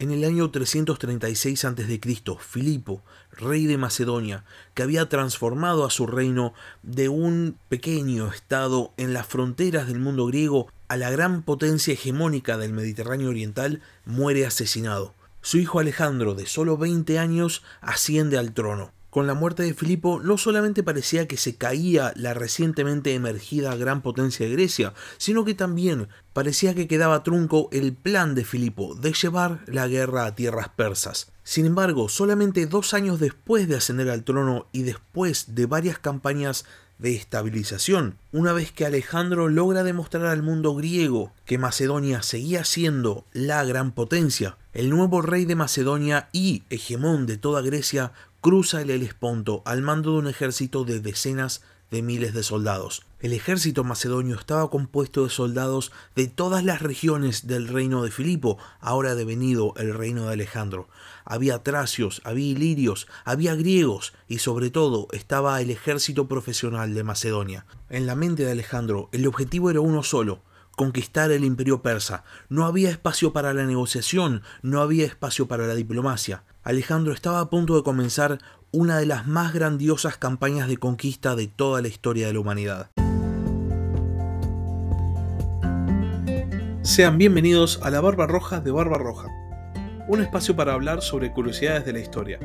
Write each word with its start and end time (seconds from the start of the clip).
En 0.00 0.12
el 0.12 0.22
año 0.22 0.48
336 0.48 1.64
a.C., 1.64 2.00
Filipo, 2.38 3.02
rey 3.32 3.66
de 3.66 3.78
Macedonia, 3.78 4.44
que 4.74 4.84
había 4.84 5.08
transformado 5.08 5.84
a 5.84 5.90
su 5.90 6.06
reino 6.06 6.54
de 6.84 7.08
un 7.08 7.58
pequeño 7.68 8.28
estado 8.28 8.92
en 8.96 9.12
las 9.12 9.26
fronteras 9.26 9.88
del 9.88 9.98
mundo 9.98 10.26
griego 10.26 10.68
a 10.86 10.96
la 10.96 11.10
gran 11.10 11.42
potencia 11.42 11.94
hegemónica 11.94 12.56
del 12.58 12.72
Mediterráneo 12.72 13.30
Oriental, 13.30 13.82
muere 14.04 14.46
asesinado. 14.46 15.14
Su 15.42 15.58
hijo 15.58 15.80
Alejandro, 15.80 16.34
de 16.34 16.46
solo 16.46 16.76
20 16.76 17.18
años, 17.18 17.64
asciende 17.80 18.38
al 18.38 18.52
trono. 18.52 18.92
Con 19.10 19.26
la 19.26 19.32
muerte 19.32 19.62
de 19.62 19.72
Filipo 19.72 20.20
no 20.22 20.36
solamente 20.36 20.82
parecía 20.82 21.26
que 21.26 21.38
se 21.38 21.56
caía 21.56 22.12
la 22.14 22.34
recientemente 22.34 23.14
emergida 23.14 23.74
gran 23.74 24.02
potencia 24.02 24.46
de 24.46 24.52
Grecia, 24.52 24.92
sino 25.16 25.46
que 25.46 25.54
también 25.54 26.08
parecía 26.34 26.74
que 26.74 26.86
quedaba 26.86 27.22
trunco 27.22 27.70
el 27.72 27.94
plan 27.94 28.34
de 28.34 28.44
Filipo 28.44 28.94
de 28.94 29.14
llevar 29.14 29.60
la 29.66 29.88
guerra 29.88 30.26
a 30.26 30.34
tierras 30.34 30.68
persas. 30.68 31.32
Sin 31.42 31.64
embargo, 31.64 32.10
solamente 32.10 32.66
dos 32.66 32.92
años 32.92 33.18
después 33.18 33.66
de 33.66 33.76
ascender 33.76 34.10
al 34.10 34.24
trono 34.24 34.66
y 34.72 34.82
después 34.82 35.54
de 35.54 35.64
varias 35.64 35.98
campañas 35.98 36.66
de 36.98 37.14
estabilización, 37.14 38.18
una 38.32 38.52
vez 38.52 38.72
que 38.72 38.84
Alejandro 38.84 39.48
logra 39.48 39.84
demostrar 39.84 40.26
al 40.26 40.42
mundo 40.42 40.74
griego 40.74 41.32
que 41.46 41.56
Macedonia 41.56 42.22
seguía 42.22 42.64
siendo 42.64 43.24
la 43.32 43.64
gran 43.64 43.92
potencia, 43.92 44.58
el 44.72 44.90
nuevo 44.90 45.22
rey 45.22 45.44
de 45.44 45.54
Macedonia 45.54 46.28
y 46.32 46.64
hegemón 46.70 47.26
de 47.26 47.36
toda 47.36 47.62
Grecia 47.62 48.12
cruza 48.40 48.80
el 48.80 48.90
Helesponto 48.90 49.62
al 49.64 49.82
mando 49.82 50.12
de 50.12 50.18
un 50.18 50.28
ejército 50.28 50.84
de 50.84 51.00
decenas 51.00 51.60
de 51.90 52.02
miles 52.02 52.34
de 52.34 52.42
soldados. 52.44 53.02
El 53.18 53.32
ejército 53.32 53.82
macedonio 53.82 54.36
estaba 54.36 54.70
compuesto 54.70 55.24
de 55.24 55.30
soldados 55.30 55.90
de 56.14 56.28
todas 56.28 56.62
las 56.62 56.80
regiones 56.80 57.48
del 57.48 57.66
reino 57.66 58.04
de 58.04 58.12
Filipo, 58.12 58.58
ahora 58.78 59.16
devenido 59.16 59.74
el 59.76 59.92
reino 59.92 60.26
de 60.26 60.34
Alejandro. 60.34 60.88
Había 61.24 61.64
tracios, 61.64 62.20
había 62.24 62.46
ilirios, 62.46 63.08
había 63.24 63.56
griegos 63.56 64.12
y 64.28 64.38
sobre 64.38 64.70
todo 64.70 65.08
estaba 65.10 65.60
el 65.60 65.70
ejército 65.70 66.28
profesional 66.28 66.94
de 66.94 67.02
Macedonia. 67.02 67.66
En 67.90 68.06
la 68.06 68.14
mente 68.14 68.44
de 68.44 68.52
Alejandro 68.52 69.08
el 69.12 69.26
objetivo 69.26 69.70
era 69.70 69.80
uno 69.80 70.04
solo, 70.04 70.42
conquistar 70.76 71.32
el 71.32 71.44
imperio 71.44 71.82
persa. 71.82 72.22
No 72.48 72.64
había 72.64 72.90
espacio 72.90 73.32
para 73.32 73.52
la 73.52 73.64
negociación, 73.64 74.42
no 74.62 74.80
había 74.80 75.06
espacio 75.06 75.48
para 75.48 75.66
la 75.66 75.74
diplomacia. 75.74 76.44
Alejandro 76.68 77.14
estaba 77.14 77.40
a 77.40 77.48
punto 77.48 77.76
de 77.76 77.82
comenzar 77.82 78.40
una 78.72 78.98
de 78.98 79.06
las 79.06 79.26
más 79.26 79.54
grandiosas 79.54 80.18
campañas 80.18 80.68
de 80.68 80.76
conquista 80.76 81.34
de 81.34 81.46
toda 81.46 81.80
la 81.80 81.88
historia 81.88 82.26
de 82.26 82.34
la 82.34 82.40
humanidad. 82.40 82.90
Sean 86.82 87.16
bienvenidos 87.16 87.80
a 87.82 87.88
la 87.88 88.02
Barba 88.02 88.26
Roja 88.26 88.60
de 88.60 88.70
Barba 88.70 88.98
Roja, 88.98 89.28
un 90.08 90.20
espacio 90.20 90.56
para 90.56 90.74
hablar 90.74 91.00
sobre 91.00 91.32
curiosidades 91.32 91.86
de 91.86 91.92
la 91.94 92.00
historia. 92.00 92.38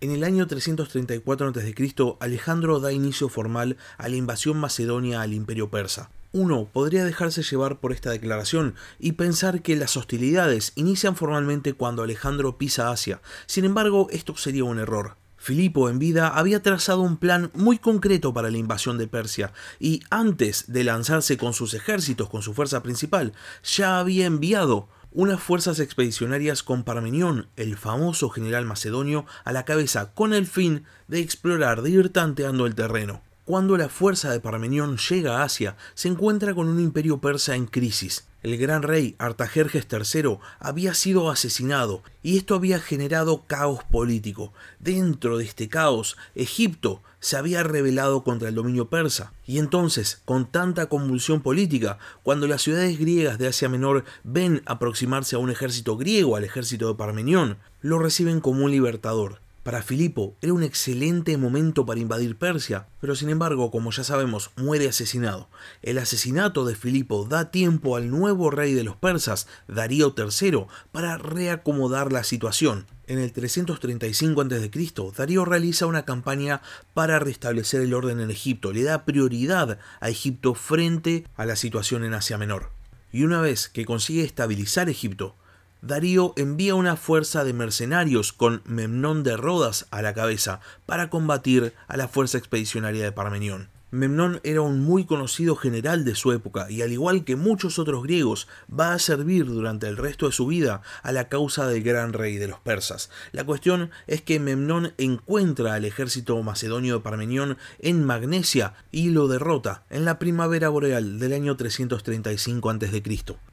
En 0.00 0.10
el 0.10 0.24
año 0.24 0.46
334 0.46 1.48
a.C., 1.48 1.94
Alejandro 2.18 2.80
da 2.80 2.92
inicio 2.92 3.28
formal 3.28 3.76
a 3.98 4.08
la 4.08 4.16
invasión 4.16 4.56
macedonia 4.56 5.20
al 5.20 5.34
imperio 5.34 5.68
persa. 5.68 6.08
Uno 6.32 6.68
podría 6.70 7.04
dejarse 7.04 7.42
llevar 7.42 7.80
por 7.80 7.92
esta 7.92 8.10
declaración 8.10 8.74
y 8.98 9.12
pensar 9.12 9.62
que 9.62 9.76
las 9.76 9.96
hostilidades 9.96 10.72
inician 10.74 11.16
formalmente 11.16 11.72
cuando 11.72 12.02
Alejandro 12.02 12.58
pisa 12.58 12.90
Asia. 12.90 13.22
Sin 13.46 13.64
embargo, 13.64 14.08
esto 14.10 14.36
sería 14.36 14.64
un 14.64 14.78
error. 14.78 15.16
Filipo 15.38 15.88
en 15.88 15.98
vida 15.98 16.28
había 16.28 16.62
trazado 16.62 17.00
un 17.00 17.16
plan 17.16 17.50
muy 17.54 17.78
concreto 17.78 18.34
para 18.34 18.50
la 18.50 18.58
invasión 18.58 18.98
de 18.98 19.06
Persia 19.06 19.52
y 19.78 20.02
antes 20.10 20.64
de 20.66 20.84
lanzarse 20.84 21.38
con 21.38 21.54
sus 21.54 21.72
ejércitos, 21.74 22.28
con 22.28 22.42
su 22.42 22.52
fuerza 22.52 22.82
principal, 22.82 23.32
ya 23.62 23.98
había 23.98 24.26
enviado 24.26 24.88
unas 25.10 25.40
fuerzas 25.40 25.80
expedicionarias 25.80 26.62
con 26.62 26.84
Parmenión, 26.84 27.48
el 27.56 27.78
famoso 27.78 28.28
general 28.28 28.66
macedonio, 28.66 29.24
a 29.44 29.52
la 29.52 29.64
cabeza 29.64 30.12
con 30.12 30.34
el 30.34 30.46
fin 30.46 30.84
de 31.06 31.20
explorar, 31.20 31.80
de 31.82 31.90
ir 31.90 32.12
tanteando 32.12 32.66
el 32.66 32.74
terreno. 32.74 33.22
Cuando 33.48 33.78
la 33.78 33.88
fuerza 33.88 34.30
de 34.30 34.40
Parmenión 34.40 34.98
llega 34.98 35.38
a 35.38 35.44
Asia, 35.44 35.74
se 35.94 36.08
encuentra 36.08 36.54
con 36.54 36.68
un 36.68 36.78
imperio 36.80 37.22
persa 37.22 37.56
en 37.56 37.64
crisis. 37.64 38.26
El 38.42 38.58
gran 38.58 38.82
rey 38.82 39.16
Artajerjes 39.18 39.86
III 39.90 40.36
había 40.58 40.92
sido 40.92 41.30
asesinado 41.30 42.02
y 42.22 42.36
esto 42.36 42.54
había 42.54 42.78
generado 42.78 43.44
caos 43.46 43.84
político. 43.84 44.52
Dentro 44.80 45.38
de 45.38 45.46
este 45.46 45.70
caos, 45.70 46.18
Egipto 46.34 47.00
se 47.20 47.38
había 47.38 47.62
rebelado 47.62 48.22
contra 48.22 48.50
el 48.50 48.54
dominio 48.54 48.90
persa. 48.90 49.32
Y 49.46 49.56
entonces, 49.56 50.20
con 50.26 50.44
tanta 50.44 50.90
convulsión 50.90 51.40
política, 51.40 51.96
cuando 52.22 52.48
las 52.48 52.60
ciudades 52.60 52.98
griegas 52.98 53.38
de 53.38 53.46
Asia 53.46 53.70
Menor 53.70 54.04
ven 54.24 54.60
aproximarse 54.66 55.36
a 55.36 55.38
un 55.38 55.48
ejército 55.48 55.96
griego, 55.96 56.36
al 56.36 56.44
ejército 56.44 56.88
de 56.88 56.96
Parmenión, 56.96 57.56
lo 57.80 57.98
reciben 57.98 58.40
como 58.40 58.66
un 58.66 58.72
libertador. 58.72 59.40
Para 59.68 59.82
Filipo 59.82 60.34
era 60.40 60.54
un 60.54 60.62
excelente 60.62 61.36
momento 61.36 61.84
para 61.84 62.00
invadir 62.00 62.38
Persia, 62.38 62.86
pero 63.02 63.14
sin 63.14 63.28
embargo, 63.28 63.70
como 63.70 63.90
ya 63.90 64.02
sabemos, 64.02 64.50
muere 64.56 64.88
asesinado. 64.88 65.50
El 65.82 65.98
asesinato 65.98 66.64
de 66.64 66.74
Filipo 66.74 67.26
da 67.26 67.50
tiempo 67.50 67.94
al 67.94 68.08
nuevo 68.08 68.50
rey 68.50 68.72
de 68.72 68.82
los 68.82 68.96
persas, 68.96 69.46
Darío 69.66 70.14
III, 70.16 70.64
para 70.90 71.18
reacomodar 71.18 72.14
la 72.14 72.24
situación. 72.24 72.86
En 73.06 73.18
el 73.18 73.30
335 73.30 74.40
a.C., 74.40 74.70
Darío 75.14 75.44
realiza 75.44 75.84
una 75.84 76.06
campaña 76.06 76.62
para 76.94 77.18
restablecer 77.18 77.82
el 77.82 77.92
orden 77.92 78.20
en 78.20 78.30
Egipto, 78.30 78.72
le 78.72 78.84
da 78.84 79.04
prioridad 79.04 79.78
a 80.00 80.08
Egipto 80.08 80.54
frente 80.54 81.26
a 81.36 81.44
la 81.44 81.56
situación 81.56 82.06
en 82.06 82.14
Asia 82.14 82.38
Menor. 82.38 82.70
Y 83.12 83.24
una 83.24 83.42
vez 83.42 83.68
que 83.68 83.84
consigue 83.84 84.24
estabilizar 84.24 84.88
Egipto, 84.88 85.36
Darío 85.80 86.32
envía 86.36 86.74
una 86.74 86.96
fuerza 86.96 87.44
de 87.44 87.52
mercenarios 87.52 88.32
con 88.32 88.62
Memnón 88.64 89.22
de 89.22 89.36
Rodas 89.36 89.86
a 89.92 90.02
la 90.02 90.12
cabeza 90.12 90.60
para 90.86 91.08
combatir 91.08 91.72
a 91.86 91.96
la 91.96 92.08
fuerza 92.08 92.36
expedicionaria 92.36 93.04
de 93.04 93.12
Parmenión. 93.12 93.68
Memnón 93.92 94.40
era 94.42 94.60
un 94.60 94.80
muy 94.80 95.06
conocido 95.06 95.54
general 95.54 96.04
de 96.04 96.16
su 96.16 96.32
época 96.32 96.68
y 96.68 96.82
al 96.82 96.92
igual 96.92 97.24
que 97.24 97.36
muchos 97.36 97.78
otros 97.78 98.02
griegos 98.02 98.48
va 98.68 98.92
a 98.92 98.98
servir 98.98 99.46
durante 99.46 99.86
el 99.86 99.96
resto 99.96 100.26
de 100.26 100.32
su 100.32 100.48
vida 100.48 100.82
a 101.02 101.12
la 101.12 101.28
causa 101.28 101.68
del 101.68 101.84
gran 101.84 102.12
rey 102.12 102.36
de 102.36 102.48
los 102.48 102.58
persas. 102.58 103.08
La 103.30 103.44
cuestión 103.44 103.90
es 104.08 104.20
que 104.20 104.40
Memnón 104.40 104.92
encuentra 104.98 105.74
al 105.74 105.84
ejército 105.84 106.42
macedonio 106.42 106.96
de 106.96 107.00
Parmenión 107.00 107.56
en 107.78 108.04
Magnesia 108.04 108.74
y 108.90 109.10
lo 109.10 109.28
derrota 109.28 109.84
en 109.90 110.04
la 110.04 110.18
primavera 110.18 110.68
boreal 110.70 111.20
del 111.20 111.32
año 111.32 111.56
335 111.56 112.68
a.C. 112.68 113.02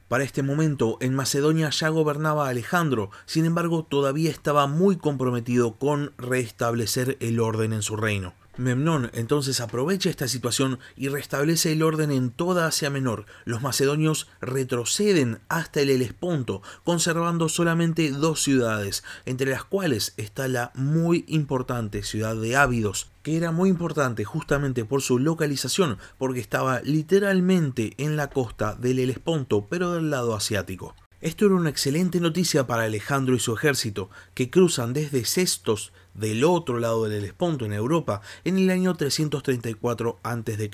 Para 0.08 0.22
este 0.22 0.44
momento 0.44 0.98
en 1.00 1.16
Macedonia 1.16 1.70
ya 1.70 1.88
gobernaba 1.88 2.48
Alejandro, 2.48 3.10
sin 3.24 3.44
embargo 3.44 3.84
todavía 3.84 4.30
estaba 4.30 4.68
muy 4.68 4.96
comprometido 4.96 5.74
con 5.74 6.12
restablecer 6.16 7.16
el 7.18 7.40
orden 7.40 7.72
en 7.72 7.82
su 7.82 7.96
reino. 7.96 8.32
Memnón 8.58 9.10
entonces 9.12 9.60
aprovecha 9.60 10.08
esta 10.08 10.28
situación 10.28 10.78
y 10.96 11.08
restablece 11.08 11.72
el 11.72 11.82
orden 11.82 12.10
en 12.10 12.30
toda 12.30 12.66
Asia 12.66 12.90
Menor. 12.90 13.26
Los 13.44 13.62
macedonios 13.62 14.28
retroceden 14.40 15.40
hasta 15.48 15.80
el 15.80 15.90
Helesponto, 15.90 16.62
conservando 16.84 17.48
solamente 17.48 18.10
dos 18.10 18.42
ciudades, 18.42 19.04
entre 19.26 19.50
las 19.50 19.64
cuales 19.64 20.14
está 20.16 20.48
la 20.48 20.72
muy 20.74 21.24
importante 21.28 22.02
ciudad 22.02 22.36
de 22.36 22.56
Ávidos, 22.56 23.10
que 23.22 23.36
era 23.36 23.52
muy 23.52 23.68
importante 23.68 24.24
justamente 24.24 24.84
por 24.84 25.02
su 25.02 25.18
localización, 25.18 25.98
porque 26.18 26.40
estaba 26.40 26.80
literalmente 26.80 27.92
en 27.98 28.16
la 28.16 28.30
costa 28.30 28.74
del 28.74 28.98
Helesponto, 28.98 29.66
pero 29.68 29.92
del 29.92 30.10
lado 30.10 30.34
asiático. 30.34 30.94
Esto 31.20 31.46
era 31.46 31.54
una 31.54 31.70
excelente 31.70 32.20
noticia 32.20 32.66
para 32.66 32.84
Alejandro 32.84 33.34
y 33.34 33.40
su 33.40 33.54
ejército, 33.54 34.10
que 34.34 34.50
cruzan 34.50 34.92
desde 34.92 35.24
Cestos 35.24 35.92
del 36.16 36.44
otro 36.44 36.78
lado 36.78 37.04
del 37.04 37.12
Helesponto 37.12 37.64
en 37.64 37.72
Europa 37.72 38.20
en 38.44 38.58
el 38.58 38.70
año 38.70 38.94
334 38.94 40.18
a.C. 40.22 40.70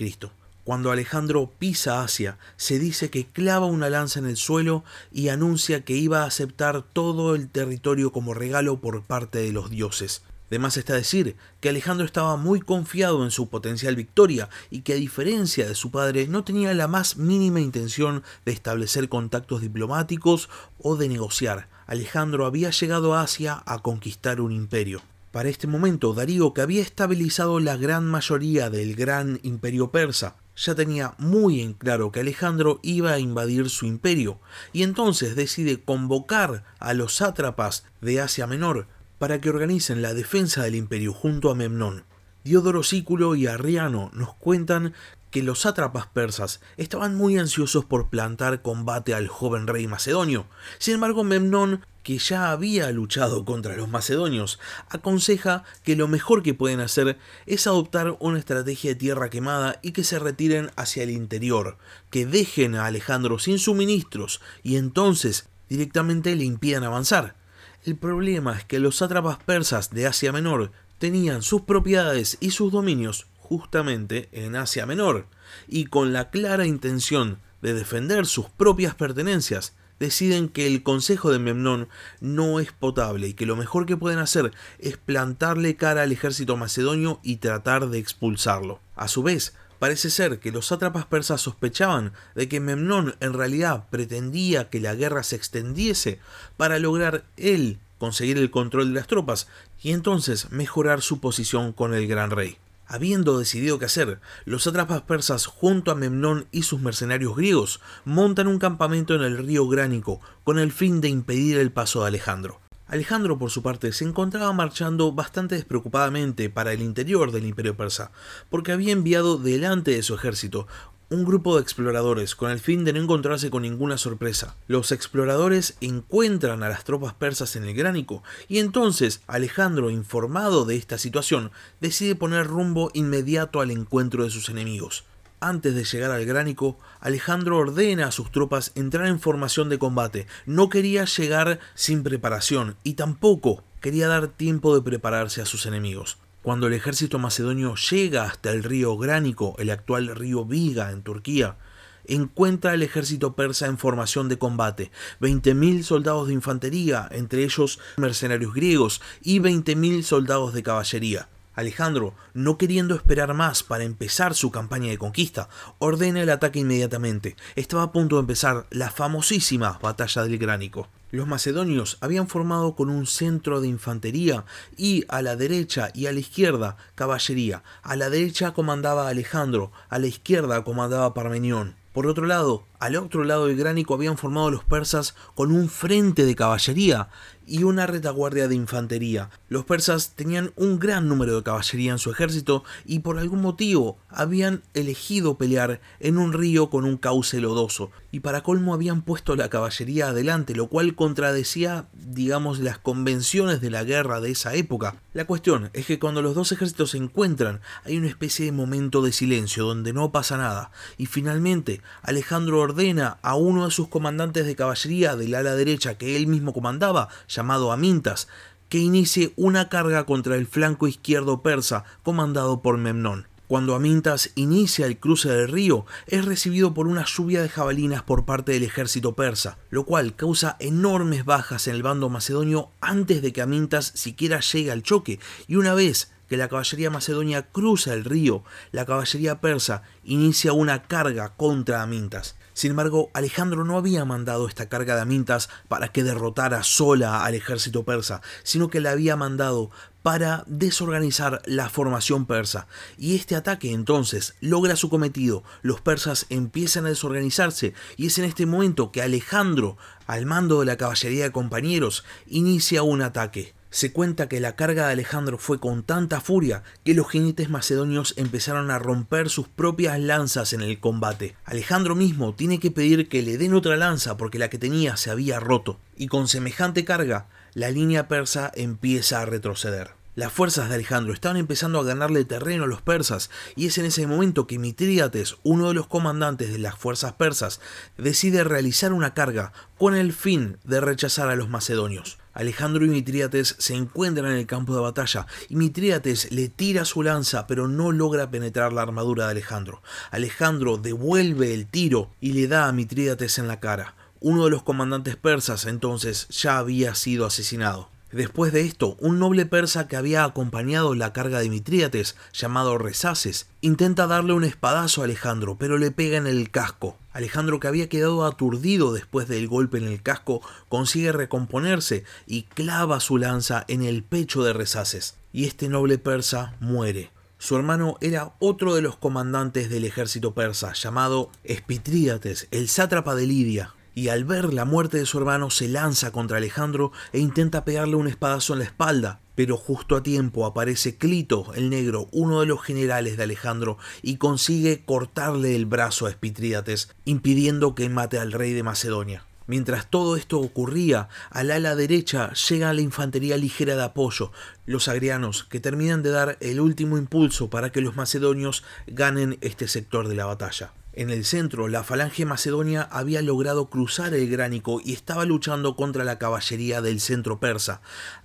Cuando 0.65 0.93
Alejandro 0.93 1.51
pisa 1.59 2.05
Asia, 2.05 2.39
se 2.57 2.79
dice 2.79 3.11
que 3.11 3.27
clava 3.27 3.67
una 3.67 3.91
lanza 3.91 4.21
en 4.21 4.27
el 4.27 4.37
suelo 4.37 4.85
y 5.11 5.29
anuncia 5.29 5.85
que 5.85 5.95
iba 5.95 6.23
a 6.23 6.27
aceptar 6.27 6.83
todo 6.83 7.35
el 7.35 7.49
territorio 7.49 8.13
como 8.13 8.33
regalo 8.33 8.81
por 8.81 9.03
parte 9.03 9.41
de 9.41 9.53
los 9.53 9.71
dioses. 9.71 10.23
De 10.51 10.61
más 10.61 10.77
está 10.77 10.95
decir 10.95 11.35
que 11.61 11.71
Alejandro 11.71 12.05
estaba 12.07 12.37
muy 12.37 12.61
confiado 12.61 13.25
en 13.25 13.31
su 13.31 13.49
potencial 13.49 13.97
victoria 13.97 14.51
y 14.71 14.83
que 14.83 14.93
a 14.93 14.97
diferencia 14.97 15.67
de 15.67 15.75
su 15.75 15.91
padre 15.91 16.29
no 16.29 16.45
tenía 16.45 16.75
la 16.75 16.87
más 16.87 17.17
mínima 17.17 17.61
intención 17.61 18.23
de 18.45 18.53
establecer 18.53 19.09
contactos 19.09 19.63
diplomáticos 19.63 20.49
o 20.79 20.97
de 20.97 21.09
negociar. 21.09 21.69
Alejandro 21.87 22.47
había 22.47 22.71
llegado 22.71 23.15
a 23.15 23.23
Asia 23.23 23.63
a 23.67 23.79
conquistar 23.81 24.41
un 24.41 24.53
imperio. 24.53 25.03
Para 25.33 25.49
este 25.49 25.67
momento, 25.67 26.13
Darío, 26.13 26.53
que 26.53 26.61
había 26.61 26.83
estabilizado 26.83 27.59
la 27.59 27.79
gran 27.79 28.05
mayoría 28.05 28.69
del 28.69 28.95
gran 28.95 29.41
imperio 29.43 29.91
persa, 29.91 30.37
ya 30.55 30.75
tenía 30.75 31.15
muy 31.17 31.63
en 31.63 31.73
claro 31.73 32.13
que 32.13 32.21
Alejandro 32.21 32.81
iba 32.83 33.13
a 33.13 33.19
invadir 33.19 33.71
su 33.71 33.87
imperio, 33.87 34.41
y 34.75 34.83
entonces 34.83 35.35
decide 35.35 35.83
convocar 35.83 36.65
a 36.79 36.93
los 36.93 37.17
sátrapas 37.17 37.85
de 38.03 38.21
Asia 38.21 38.47
Menor 38.47 38.89
para 39.19 39.41
que 39.41 39.49
organicen 39.49 40.03
la 40.03 40.13
defensa 40.13 40.65
del 40.65 40.75
imperio 40.75 41.15
junto 41.15 41.51
a 41.51 41.55
Memnón. 41.55 42.05
Diodoro 42.45 42.83
Sículo 42.83 43.35
y 43.35 43.47
Arriano 43.47 44.11
nos 44.13 44.35
cuentan 44.35 44.93
que 45.33 45.43
los 45.43 45.63
sátrapas 45.63 46.07
persas 46.07 46.61
estaban 46.77 47.17
muy 47.17 47.39
ansiosos 47.39 47.85
por 47.85 48.11
plantar 48.11 48.63
combate 48.63 49.15
al 49.15 49.27
joven 49.27 49.67
rey 49.67 49.89
macedonio. 49.89 50.47
Sin 50.79 50.95
embargo, 50.95 51.25
Memnón 51.25 51.85
que 52.03 52.19
ya 52.19 52.51
había 52.51 52.91
luchado 52.91 53.45
contra 53.45 53.77
los 53.77 53.89
macedonios, 53.89 54.59
aconseja 54.89 55.65
que 55.85 55.97
lo 55.97 56.09
mejor 56.09 56.43
que 56.43 56.55
pueden 56.55 56.81
hacer 56.81 57.19
es 57.47 57.67
adoptar 57.67 58.17
una 58.21 58.39
estrategia 58.39 58.91
de 58.91 58.97
tierra 58.97 59.31
quemada 59.31 59.79
y 59.83 59.93
que 59.93 60.05
se 60.05 60.19
retiren 60.19 60.71
hacia 60.77 61.05
el 61.05 61.11
interior, 61.11 61.79
que 62.11 62.27
dejen 62.27 62.75
a 62.75 62.87
Alejandro 62.87 63.39
sin 63.39 63.59
suministros 63.59 64.41
y 64.63 64.77
entonces 64.77 65.49
directamente 65.69 66.35
le 66.35 66.45
impidan 66.45 66.85
avanzar. 66.85 67.37
El 67.85 67.97
problema 67.97 68.59
es 68.59 68.65
que 68.65 68.79
los 68.79 68.97
sátrapas 68.97 69.39
persas 69.39 69.91
de 69.91 70.07
Asia 70.07 70.33
Menor 70.33 70.73
tenían 70.99 71.43
sus 71.43 71.63
propiedades 71.63 72.37
y 72.41 72.51
sus 72.51 72.71
dominios 72.71 73.27
justamente 73.43 74.29
en 74.33 74.57
Asia 74.57 74.87
Menor, 74.87 75.27
y 75.69 75.87
con 75.87 76.13
la 76.13 76.31
clara 76.31 76.67
intención 76.67 77.39
de 77.61 77.75
defender 77.75 78.27
sus 78.27 78.49
propias 78.49 78.95
pertenencias, 78.95 79.75
deciden 79.99 80.49
que 80.49 80.67
el 80.67 80.83
consejo 80.83 81.31
de 81.31 81.39
Memnón 81.39 81.89
no 82.21 82.59
es 82.59 82.73
potable 82.73 83.29
y 83.29 83.35
que 83.35 83.47
lo 83.47 83.57
mejor 83.57 83.87
que 83.87 83.97
pueden 83.97 84.19
hacer 84.19 84.53
es 84.79 84.97
plantarle 84.97 85.77
cara 85.77 86.03
al 86.03 86.13
ejército 86.13 86.57
macedonio 86.57 87.21
y 87.23 87.37
tratar 87.37 87.89
de 87.89 87.99
expulsarlo. 87.99 88.81
A 88.97 89.09
su 89.09 89.23
vez, 89.23 89.55
Parece 89.83 90.11
ser 90.11 90.39
que 90.39 90.53
los 90.53 90.67
sátrapas 90.67 91.07
persas 91.07 91.41
sospechaban 91.41 92.13
de 92.37 92.49
que 92.49 92.61
Memnón 92.61 93.17
en 93.19 93.33
realidad 93.33 93.89
pretendía 93.91 94.71
que 94.71 94.79
la 94.79 94.95
guerra 94.95 95.25
se 95.25 95.35
extendiese 95.35 96.21
para 96.57 96.79
lograr 96.79 97.25
él 97.37 97.81
conseguir 97.99 98.39
el 98.39 98.53
control 98.53 98.91
de 98.91 99.01
las 99.01 99.09
tropas 99.09 99.49
y 99.83 99.91
entonces 99.91 100.53
mejorar 100.53 101.03
su 101.03 101.19
posición 101.19 101.73
con 101.73 101.95
el 101.95 102.07
gran 102.07 102.31
rey. 102.31 102.59
Habiendo 102.93 103.39
decidido 103.39 103.79
qué 103.79 103.87
hacer, 103.87 104.21
los 104.45 104.65
sátrapas 104.65 105.01
persas 105.01 105.47
junto 105.47 105.91
a 105.91 105.95
Memnón 105.95 106.47
y 106.53 106.65
sus 106.65 106.79
mercenarios 106.79 107.35
griegos 107.35 107.81
montan 108.05 108.49
un 108.49 108.59
campamento 108.59 109.15
en 109.15 109.23
el 109.23 109.39
río 109.39 109.67
Gránico 109.67 110.21
con 110.45 110.59
el 110.59 110.73
fin 110.73 111.01
de 111.01 111.09
impedir 111.09 111.57
el 111.57 111.73
paso 111.73 112.03
de 112.03 112.09
Alejandro. 112.09 112.61
Alejandro, 112.87 113.39
por 113.39 113.51
su 113.51 113.63
parte, 113.63 113.95
se 113.95 114.05
encontraba 114.05 114.53
marchando 114.53 115.11
bastante 115.11 115.55
despreocupadamente 115.55 116.51
para 116.51 116.75
el 116.75 116.83
interior 116.83 117.33
del 117.33 117.47
imperio 117.47 117.79
persa, 117.79 118.11
porque 118.51 118.73
había 118.73 118.93
enviado 118.93 119.39
delante 119.39 119.93
de 119.93 120.03
su 120.03 120.15
ejército 120.15 120.67
un 121.13 121.25
grupo 121.25 121.57
de 121.57 121.63
exploradores 121.63 122.35
con 122.35 122.51
el 122.51 122.59
fin 122.59 122.85
de 122.85 122.95
no 122.95 123.01
encontrarse 123.01 123.51
con 123.51 123.63
ninguna 123.63 123.99
sorpresa. 123.99 124.57
Los 124.67 124.93
exploradores 124.93 125.77
encuentran 125.83 126.63
a 126.63 126.71
las 126.71 126.85
tropas 126.85 127.13
persas 127.13 127.55
en 127.55 127.65
el 127.65 127.75
Gránico 127.75 128.23
y 128.49 128.61
entonces 128.61 129.21
Alejandro, 129.27 129.91
informado 129.91 130.65
de 130.65 130.77
esta 130.77 130.97
situación, 130.97 131.51
decide 131.83 132.15
poner 132.15 132.47
rumbo 132.47 132.91
inmediato 132.95 133.61
al 133.61 133.71
encuentro 133.71 134.25
de 134.25 134.31
sus 134.31 134.49
enemigos. 134.49 135.05
Antes 135.39 135.75
de 135.75 135.85
llegar 135.85 136.13
al 136.13 136.25
Gránico, 136.25 136.79
Alejandro 137.01 137.59
ordena 137.59 138.07
a 138.07 138.13
sus 138.13 138.33
tropas 138.33 138.73
entrar 138.75 139.07
en 139.07 139.21
formación 139.21 139.69
de 139.69 139.79
combate. 139.79 140.27
No 140.47 140.71
quería 140.71 141.05
llegar 141.05 141.61
sin 141.75 142.05
preparación 142.05 142.77
y 142.85 142.95
tampoco 142.95 143.63
quería 143.83 144.09
dar 144.09 144.29
tiempo 144.29 144.75
de 144.75 144.81
prepararse 144.81 145.43
a 145.43 145.47
sus 145.47 145.67
enemigos. 145.67 146.22
Cuando 146.43 146.67
el 146.67 146.73
ejército 146.73 147.21
macedonio 147.21 147.77
llega 147.77 148.25
hasta 148.25 148.51
el 148.51 148.65
río 148.65 148.97
Gránico, 148.99 149.55
el 149.59 149.71
actual 149.71 150.09
río 150.09 150.45
Viga 150.45 150.91
en 150.91 151.03
Turquía, 151.03 151.57
encuentra 152.05 152.75
el 152.75 152.83
ejército 152.83 153.37
persa 153.37 153.67
en 153.67 153.79
formación 153.79 154.29
de 154.29 154.39
combate, 154.39 154.91
20.000 155.21 155.85
soldados 155.85 156.27
de 156.27 156.35
infantería, 156.35 157.09
entre 157.13 157.45
ellos 157.45 157.79
mercenarios 157.97 158.55
griegos, 158.55 159.01
y 159.23 159.39
20.000 159.39 160.03
soldados 160.03 160.53
de 160.53 160.65
caballería. 160.65 161.29
Alejandro, 161.55 162.15
no 162.35 162.59
queriendo 162.59 162.97
esperar 162.97 163.35
más 163.35 163.63
para 163.63 163.85
empezar 163.85 164.35
su 164.35 164.51
campaña 164.51 164.91
de 164.91 164.99
conquista, 164.99 165.49
ordena 165.79 166.23
el 166.23 166.31
ataque 166.31 166.59
inmediatamente. 166.59 167.37
Estaba 167.55 167.85
a 167.85 167.93
punto 167.93 168.17
de 168.17 168.21
empezar 168.23 168.67
la 168.71 168.91
famosísima 168.91 169.79
batalla 169.81 170.25
del 170.25 170.39
Gránico. 170.39 170.89
Los 171.13 171.29
macedonios 171.29 171.99
habían 172.01 172.27
formado 172.27 172.75
con 172.75 172.89
un 172.89 173.07
centro 173.07 173.61
de 173.61 173.69
infantería 173.69 174.47
y 174.79 175.05
a 175.09 175.21
la 175.21 175.37
derecha 175.37 175.91
y 175.93 176.07
a 176.07 176.13
la 176.13 176.21
izquierda 176.21 176.79
caballería. 176.95 177.63
A 177.83 177.97
la 177.97 178.09
derecha 178.09 178.55
comandaba 178.55 179.09
Alejandro, 179.09 179.73
a 179.91 179.99
la 179.99 180.07
izquierda 180.07 180.65
comandaba 180.65 181.13
Parmenión. 181.13 181.77
Por 181.93 182.07
otro 182.07 182.25
lado, 182.25 182.65
al 182.83 182.97
otro 182.97 183.23
lado 183.23 183.47
del 183.47 183.57
Gránico 183.57 183.95
habían 183.95 184.19
formado 184.19 184.51
los 184.51 184.65
persas 184.65 185.15
con 185.37 185.53
un 185.53 185.69
frente 185.69 186.27
de 186.27 186.35
caballería 186.35 187.11
y 187.47 187.65
una 187.65 187.87
retaguardia 187.87 188.49
de 188.49 188.55
infantería. 188.55 189.31
Los 189.49 189.65
persas 189.65 190.13
tenían 190.17 190.53
un 190.57 190.79
gran 190.79 191.09
número 191.09 191.37
de 191.37 191.43
caballería 191.43 191.93
en 191.93 191.99
su 191.99 192.11
ejército 192.11 192.65
y 192.85 193.01
por 193.01 193.19
algún 193.19 193.41
motivo 193.41 193.99
habían 194.09 194.63
elegido 194.75 195.39
pelear 195.39 195.81
en 196.01 196.19
un 196.19 196.33
río 196.33 196.71
con 196.71 196.85
un 196.85 196.97
cauce 196.97 197.41
lodoso 197.41 197.91
y 198.11 198.21
para 198.21 198.43
colmo 198.43 198.75
habían 198.75 199.03
puesto 199.03 199.37
la 199.37 199.49
caballería 199.49 200.09
adelante, 200.09 200.55
lo 200.55 200.69
cual 200.69 200.95
contradecía, 200.95 201.87
digamos, 201.95 202.59
las 202.59 202.79
convenciones 202.79 203.61
de 203.61 203.71
la 203.71 203.85
guerra 203.85 204.21
de 204.21 204.31
esa 204.31 204.55
época. 204.55 204.97
La 205.15 205.25
cuestión 205.25 205.71
es 205.73 205.87
que 205.87 205.99
cuando 205.99 206.21
los 206.21 206.35
dos 206.35 206.53
ejércitos 206.53 206.91
se 206.91 206.99
encuentran 206.99 207.61
hay 207.85 207.97
una 207.97 208.09
especie 208.09 208.45
de 208.45 208.53
momento 208.53 209.03
de 209.03 209.13
silencio 209.13 209.65
donde 209.65 209.93
no 209.93 210.13
pasa 210.13 210.37
nada 210.37 210.71
y 210.99 211.07
finalmente 211.07 211.81
Alejandro 212.03 212.61
ordena 212.73 213.19
a 213.23 213.35
uno 213.35 213.67
de 213.67 213.71
sus 213.71 213.89
comandantes 213.89 214.47
de 214.47 214.57
caballería 214.57 215.15
del 215.15 215.35
ala 215.35 215.55
derecha 215.55 215.99
que 215.99 216.17
él 216.17 216.27
mismo 216.27 216.53
comandaba, 216.53 217.09
llamado 217.29 217.71
Amintas, 217.71 218.29
que 218.69 218.79
inicie 218.79 219.35
una 219.37 219.69
carga 219.69 220.05
contra 220.05 220.37
el 220.37 220.47
flanco 220.47 220.89
izquierdo 220.89 221.43
persa 221.43 221.85
comandado 222.03 222.63
por 222.63 222.79
Memnón. 222.79 223.29
Cuando 223.47 223.75
Amintas 223.75 224.31
inicia 224.35 224.87
el 224.87 224.99
cruce 224.99 225.29
del 225.29 225.49
río, 225.49 225.85
es 226.07 226.25
recibido 226.25 226.73
por 226.73 226.87
una 226.87 227.05
lluvia 227.05 227.43
de 227.43 227.51
jabalinas 227.51 228.03
por 228.03 228.25
parte 228.25 228.53
del 228.53 228.63
ejército 228.63 229.15
persa, 229.15 229.59
lo 229.69 229.85
cual 229.85 230.17
causa 230.17 230.57
enormes 230.59 231.27
bajas 231.27 231.69
en 231.69 231.75
el 231.75 231.83
bando 231.83 232.09
macedonio 232.09 232.71
antes 232.81 233.21
de 233.21 233.35
que 233.35 233.43
Amintas 233.43 233.93
siquiera 233.95 234.41
llegue 234.41 234.73
al 234.73 234.83
choque, 234.83 235.21
y 235.47 235.57
una 235.57 235.75
vez 235.75 236.11
que 236.33 236.39
la 236.39 236.49
caballería 236.49 236.89
macedonia 236.89 237.43
cruza 237.43 237.93
el 237.93 238.07
río, 238.07 238.43
la 238.71 238.87
caballería 238.87 239.43
persa 239.43 239.83
inicia 240.03 240.55
una 240.55 240.85
carga 240.85 241.35
contra 241.37 241.83
Amintas. 241.83 242.37
Sin 242.55 242.71
embargo, 242.71 243.11
Alejandro 243.13 243.67
no 243.67 243.77
había 243.77 244.07
mandado 244.07 244.49
esta 244.49 244.71
carga 244.71 244.95
de 244.95 245.03
amintas 245.03 245.51
para 245.69 245.89
que 245.89 246.03
derrotara 246.03 246.63
sola 246.63 247.27
al 247.27 247.35
ejército 247.35 247.85
persa, 247.85 248.23
sino 248.45 248.71
que 248.71 248.81
la 248.81 248.93
había 248.93 249.15
mandado 249.15 249.71
para 250.03 250.45
desorganizar 250.47 251.43
la 251.45 251.69
formación 251.69 252.25
persa. 252.25 252.67
Y 252.97 253.15
este 253.15 253.37
ataque 253.37 253.71
entonces 253.71 254.33
logra 254.41 254.77
su 254.77 254.89
cometido. 254.89 255.45
Los 255.61 255.83
persas 255.83 256.25
empiezan 256.31 256.87
a 256.87 256.89
desorganizarse 256.89 257.75
y 257.99 258.07
es 258.07 258.17
en 258.17 258.25
este 258.25 258.47
momento 258.47 258.91
que 258.91 259.03
Alejandro, 259.03 259.77
al 260.07 260.25
mando 260.25 260.61
de 260.61 260.67
la 260.67 260.79
caballería 260.79 261.25
de 261.25 261.33
compañeros, 261.33 262.05
inicia 262.27 262.83
un 262.83 263.03
ataque. 263.03 263.53
Se 263.73 263.91
cuenta 263.91 264.29
que 264.29 264.39
la 264.39 264.55
carga 264.55 264.87
de 264.87 264.93
Alejandro 264.93 265.39
fue 265.39 265.59
con 265.59 265.83
tanta 265.83 266.21
furia 266.21 266.63
que 266.85 266.93
los 266.93 267.09
jinetes 267.09 267.49
macedonios 267.49 268.13
empezaron 268.19 268.71
a 268.71 268.79
romper 268.79 269.31
sus 269.31 269.49
propias 269.49 269.99
lanzas 269.99 270.53
en 270.53 270.61
el 270.61 270.79
combate. 270.79 271.37
Alejandro 271.47 271.95
mismo 271.95 272.35
tiene 272.35 272.61
que 272.61 272.71
pedir 272.71 273.09
que 273.09 273.23
le 273.23 273.39
den 273.39 273.55
otra 273.55 273.79
lanza 273.79 274.19
porque 274.19 274.39
la 274.39 274.51
que 274.51 274.59
tenía 274.59 274.99
se 274.99 275.11
había 275.11 275.41
roto, 275.41 275.81
y 275.97 276.09
con 276.09 276.29
semejante 276.29 276.85
carga, 276.85 277.29
la 277.55 277.71
línea 277.71 278.09
persa 278.09 278.53
empieza 278.55 279.23
a 279.23 279.25
retroceder. 279.25 279.93
Las 280.17 280.35
fuerzas 280.35 280.69
de 280.69 280.75
Alejandro 280.75 281.15
estaban 281.15 281.39
empezando 281.39 281.81
a 281.81 281.85
ganarle 281.85 282.27
terreno 282.27 282.65
a 282.65 282.67
los 282.67 282.83
persas, 282.83 283.31
y 283.57 283.69
es 283.69 283.79
en 283.79 283.87
ese 283.87 284.07
momento 284.07 284.47
que 284.47 284.59
Mitrídates, 284.59 285.37
uno 285.45 285.69
de 285.69 285.75
los 285.75 285.87
comandantes 285.87 286.53
de 286.53 286.59
las 286.59 286.77
fuerzas 286.77 287.15
persas, 287.15 287.59
decide 287.97 288.45
realizar 288.45 288.93
una 288.93 289.15
carga 289.15 289.55
con 289.79 289.95
el 289.95 290.13
fin 290.13 290.59
de 290.65 290.83
rechazar 290.83 291.31
a 291.31 291.37
los 291.37 291.49
macedonios. 291.49 292.19
Alejandro 292.35 292.85
y 292.85 292.89
Mitrídates 292.89 293.57
se 293.59 293.75
encuentran 293.75 294.33
en 294.33 294.39
el 294.39 294.47
campo 294.47 294.75
de 294.75 294.81
batalla 294.81 295.27
y 295.49 295.57
Mitrídates 295.57 296.33
le 296.33 296.49
tira 296.49 296.85
su 296.85 297.03
lanza 297.03 297.47
pero 297.47 297.69
no 297.69 297.93
logra 297.93 298.31
penetrar 298.31 298.73
la 298.73 298.83
armadura 298.83 299.27
de 299.27 299.33
Alejandro. 299.33 299.83
Alejandro 300.11 300.77
devuelve 300.77 301.55
el 301.55 301.67
tiro 301.67 302.11
y 302.21 302.33
le 302.33 302.49
da 302.49 302.69
a 302.69 302.73
Mitrídates 302.73 303.39
en 303.39 303.49
la 303.49 303.61
cara. 303.61 303.95
Uno 304.21 304.45
de 304.45 304.51
los 304.51 304.63
comandantes 304.63 305.17
persas 305.17 305.67
entonces 305.67 306.29
ya 306.29 306.59
había 306.59 306.95
sido 306.95 307.27
asesinado. 307.27 307.91
Después 308.13 308.53
de 308.53 308.61
esto, 308.61 308.97
un 309.01 309.19
noble 309.19 309.47
persa 309.47 309.89
que 309.89 309.97
había 309.97 310.25
acompañado 310.25 310.95
la 310.95 311.15
carga 311.15 311.41
de 311.41 311.49
Mitrídates, 311.49 312.15
llamado 312.35 312.77
Resaces, 312.77 313.47
intenta 313.63 314.07
darle 314.07 314.35
un 314.35 314.45
espadazo 314.45 315.01
a 315.01 315.05
Alejandro, 315.05 315.57
pero 315.59 315.79
le 315.79 315.91
pega 315.91 316.19
en 316.19 316.27
el 316.27 316.51
casco. 316.51 316.99
Alejandro, 317.13 317.61
que 317.61 317.69
había 317.69 317.89
quedado 317.89 318.25
aturdido 318.25 318.93
después 318.93 319.29
del 319.29 319.49
golpe 319.49 319.79
en 319.79 319.85
el 319.85 320.03
casco, 320.03 320.41
consigue 320.69 321.13
recomponerse 321.13 322.05
y 322.27 322.43
clava 322.45 323.01
su 323.01 323.19
lanza 323.19 323.65
en 323.69 323.83
el 323.83 324.03
pecho 324.03 324.43
de 324.43 324.53
Resaces. 324.53 325.17
Y 325.33 325.45
este 325.45 325.69
noble 325.69 325.99
persa 325.99 326.55
muere. 326.61 327.11
Su 327.39 327.57
hermano 327.57 327.97
era 328.01 328.35
otro 328.39 328.75
de 328.75 328.83
los 328.83 328.97
comandantes 328.97 329.69
del 329.69 329.85
ejército 329.85 330.33
persa, 330.33 330.75
llamado 330.75 331.31
Espitrídates, 331.43 332.47
el 332.53 332.69
sátrapa 332.69 333.17
de 333.17 333.27
Lidia, 333.27 333.75
y 333.95 334.09
al 334.09 334.25
ver 334.25 334.55
la 334.55 334.65
muerte 334.65 334.99
de 334.99 335.07
su 335.07 335.19
hermano 335.19 335.51
se 335.51 335.69
lanza 335.69 336.13
contra 336.13 336.37
Alejandro 336.37 336.93
e 337.13 337.19
intenta 337.19 337.65
pegarle 337.65 337.97
un 337.97 338.09
espadazo 338.09 338.53
en 338.53 338.61
la 338.61 338.65
espalda, 338.67 339.22
Pero 339.35 339.57
justo 339.57 339.97
a 339.97 340.03
tiempo 340.03 340.47
aparece 340.47 340.97
Clito, 340.97 341.53
el 341.55 341.71
negro, 341.71 342.09
uno 342.13 342.41
de 342.41 342.47
los 342.47 342.63
generales 342.63 343.17
de 343.17 343.23
Alejandro, 343.23 343.79
y 344.03 344.17
consigue 344.17 344.85
cortarle 344.85 345.57
el 345.57 345.67
brazo 345.67 346.07
a 346.07 346.11
Espitrídates, 346.11 346.91
impidiendo 347.05 347.75
que 347.75 347.89
mate 347.89 348.19
al 348.19 348.33
rey 348.33 348.53
de 348.53 348.63
Macedonia. 348.63 349.27
Mientras 349.47 349.91
todo 349.91 350.17
esto 350.17 350.39
ocurría, 350.39 351.09
al 351.31 351.51
ala 351.51 351.75
derecha 351.75 352.33
llega 352.49 352.73
la 352.73 352.81
infantería 352.81 353.37
ligera 353.37 353.75
de 353.75 353.83
apoyo, 353.83 354.31
los 354.67 354.89
agrianos, 354.89 355.45
que 355.45 355.61
terminan 355.61 356.03
de 356.03 356.11
dar 356.11 356.39
el 356.41 356.61
último 356.61 356.97
impulso 356.97 357.51
para 357.51 357.73
que 357.73 357.81
los 357.81 357.97
macedonios 357.97 358.63
ganen 358.87 359.39
este 359.41 359.67
sector 359.67 360.09
de 360.09 360.15
la 360.15 360.27
batalla. 360.27 360.73
En 360.95 361.09
el 361.09 361.25
centro, 361.25 361.69
la 361.69 361.85
falange 361.85 362.27
macedonia 362.27 362.83
había 362.83 363.23
logrado 363.23 363.71
cruzar 363.71 364.13
el 364.13 364.29
Gránico 364.29 364.79
y 364.85 364.93
estaba 364.93 365.25
luchando 365.25 365.75
contra 365.75 366.05
la 366.05 366.19
caballería 366.19 366.83
del 366.83 367.01
centro 367.01 367.41
persa. 367.41 367.81